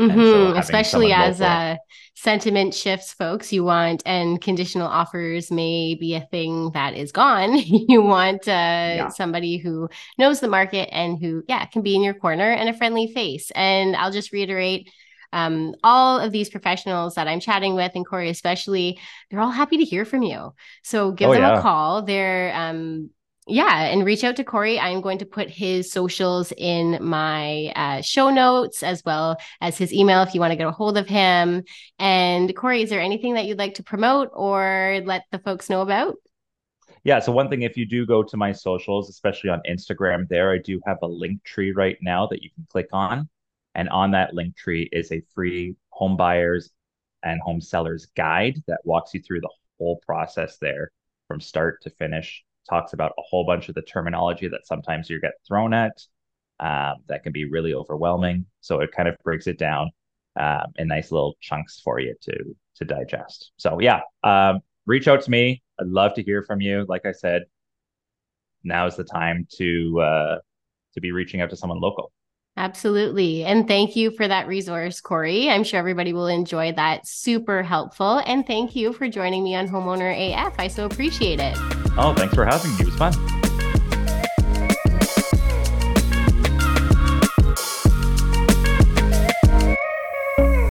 Mm-hmm. 0.00 0.18
So 0.18 0.56
Especially 0.56 1.12
as 1.12 1.40
uh, 1.40 1.76
sentiment 2.14 2.74
shifts, 2.74 3.12
folks, 3.12 3.52
you 3.52 3.62
want 3.62 4.02
and 4.04 4.40
conditional 4.40 4.88
offers 4.88 5.50
may 5.50 5.94
be 5.94 6.14
a 6.14 6.20
thing 6.20 6.70
that 6.72 6.94
is 6.94 7.12
gone. 7.12 7.56
you 7.64 8.02
want 8.02 8.48
uh, 8.48 8.50
yeah. 8.50 9.08
somebody 9.08 9.56
who 9.58 9.88
knows 10.18 10.40
the 10.40 10.48
market 10.48 10.88
and 10.92 11.18
who, 11.18 11.44
yeah, 11.48 11.64
can 11.66 11.82
be 11.82 11.94
in 11.94 12.02
your 12.02 12.14
corner 12.14 12.50
and 12.50 12.68
a 12.68 12.74
friendly 12.74 13.12
face. 13.12 13.52
And 13.54 13.94
I'll 13.94 14.10
just 14.10 14.32
reiterate 14.32 14.90
um, 15.32 15.74
all 15.82 16.20
of 16.20 16.32
these 16.32 16.48
professionals 16.48 17.16
that 17.16 17.26
I'm 17.26 17.40
chatting 17.40 17.74
with, 17.74 17.92
and 17.94 18.06
Corey 18.06 18.30
especially, 18.30 19.00
they're 19.30 19.40
all 19.40 19.50
happy 19.50 19.78
to 19.78 19.84
hear 19.84 20.04
from 20.04 20.22
you. 20.22 20.54
So 20.84 21.10
give 21.10 21.28
oh, 21.30 21.32
them 21.34 21.42
yeah. 21.42 21.58
a 21.58 21.62
call. 21.62 22.02
They're 22.02 22.54
um, 22.54 23.10
yeah, 23.46 23.84
and 23.84 24.04
reach 24.06 24.24
out 24.24 24.36
to 24.36 24.44
Corey. 24.44 24.80
I'm 24.80 25.02
going 25.02 25.18
to 25.18 25.26
put 25.26 25.50
his 25.50 25.92
socials 25.92 26.52
in 26.56 26.98
my 27.02 27.72
uh, 27.76 28.00
show 28.00 28.30
notes 28.30 28.82
as 28.82 29.02
well 29.04 29.36
as 29.60 29.76
his 29.76 29.92
email 29.92 30.22
if 30.22 30.34
you 30.34 30.40
want 30.40 30.52
to 30.52 30.56
get 30.56 30.66
a 30.66 30.72
hold 30.72 30.96
of 30.96 31.06
him. 31.06 31.62
And 31.98 32.56
Corey, 32.56 32.82
is 32.82 32.90
there 32.90 33.00
anything 33.00 33.34
that 33.34 33.44
you'd 33.44 33.58
like 33.58 33.74
to 33.74 33.82
promote 33.82 34.30
or 34.32 35.02
let 35.04 35.24
the 35.30 35.38
folks 35.38 35.68
know 35.68 35.82
about? 35.82 36.14
Yeah. 37.04 37.18
So 37.18 37.32
one 37.32 37.50
thing, 37.50 37.62
if 37.62 37.76
you 37.76 37.84
do 37.84 38.06
go 38.06 38.22
to 38.22 38.36
my 38.38 38.50
socials, 38.50 39.10
especially 39.10 39.50
on 39.50 39.60
Instagram, 39.68 40.26
there 40.28 40.50
I 40.50 40.58
do 40.58 40.80
have 40.86 40.98
a 41.02 41.06
link 41.06 41.44
tree 41.44 41.72
right 41.72 41.98
now 42.00 42.26
that 42.28 42.42
you 42.42 42.48
can 42.54 42.66
click 42.70 42.88
on, 42.94 43.28
and 43.74 43.90
on 43.90 44.12
that 44.12 44.32
link 44.32 44.56
tree 44.56 44.88
is 44.90 45.12
a 45.12 45.22
free 45.34 45.76
home 45.90 46.16
buyers 46.16 46.70
and 47.22 47.40
home 47.42 47.60
sellers 47.60 48.06
guide 48.16 48.62
that 48.68 48.80
walks 48.84 49.12
you 49.12 49.20
through 49.20 49.42
the 49.42 49.50
whole 49.78 50.00
process 50.06 50.56
there 50.58 50.90
from 51.28 51.40
start 51.40 51.82
to 51.82 51.90
finish 51.90 52.42
talks 52.68 52.92
about 52.92 53.12
a 53.18 53.22
whole 53.22 53.44
bunch 53.44 53.68
of 53.68 53.74
the 53.74 53.82
terminology 53.82 54.48
that 54.48 54.66
sometimes 54.66 55.10
you 55.10 55.20
get 55.20 55.32
thrown 55.46 55.74
at 55.74 56.00
um, 56.60 56.96
that 57.08 57.22
can 57.22 57.32
be 57.32 57.44
really 57.44 57.74
overwhelming. 57.74 58.46
So 58.60 58.80
it 58.80 58.92
kind 58.92 59.08
of 59.08 59.16
breaks 59.24 59.46
it 59.46 59.58
down 59.58 59.90
um, 60.38 60.72
in 60.76 60.88
nice 60.88 61.10
little 61.10 61.34
chunks 61.40 61.80
for 61.82 62.00
you 62.00 62.14
to 62.22 62.56
to 62.76 62.84
digest. 62.84 63.52
So 63.56 63.80
yeah, 63.80 64.00
um, 64.24 64.60
reach 64.86 65.06
out 65.06 65.22
to 65.22 65.30
me. 65.30 65.62
I'd 65.80 65.86
love 65.86 66.14
to 66.14 66.22
hear 66.22 66.42
from 66.42 66.60
you. 66.60 66.84
Like 66.88 67.06
I 67.06 67.12
said, 67.12 67.42
now 68.64 68.86
is 68.86 68.96
the 68.96 69.04
time 69.04 69.46
to 69.56 70.00
uh, 70.00 70.38
to 70.94 71.00
be 71.00 71.12
reaching 71.12 71.40
out 71.40 71.50
to 71.50 71.56
someone 71.56 71.80
local. 71.80 72.12
Absolutely. 72.56 73.44
And 73.44 73.66
thank 73.66 73.96
you 73.96 74.12
for 74.12 74.28
that 74.28 74.46
resource, 74.46 75.00
Corey. 75.00 75.50
I'm 75.50 75.64
sure 75.64 75.78
everybody 75.78 76.12
will 76.12 76.28
enjoy 76.28 76.72
that. 76.72 77.06
Super 77.06 77.62
helpful. 77.64 78.22
And 78.26 78.46
thank 78.46 78.76
you 78.76 78.92
for 78.92 79.08
joining 79.08 79.42
me 79.42 79.56
on 79.56 79.68
Homeowner 79.68 80.14
AF. 80.14 80.54
I 80.58 80.68
so 80.68 80.86
appreciate 80.86 81.40
it. 81.40 81.56
Oh, 81.96 82.14
thanks 82.16 82.34
for 82.34 82.44
having 82.44 82.70
me. 82.72 82.80
It 82.80 82.86
was 82.86 82.96
fun. 82.96 83.33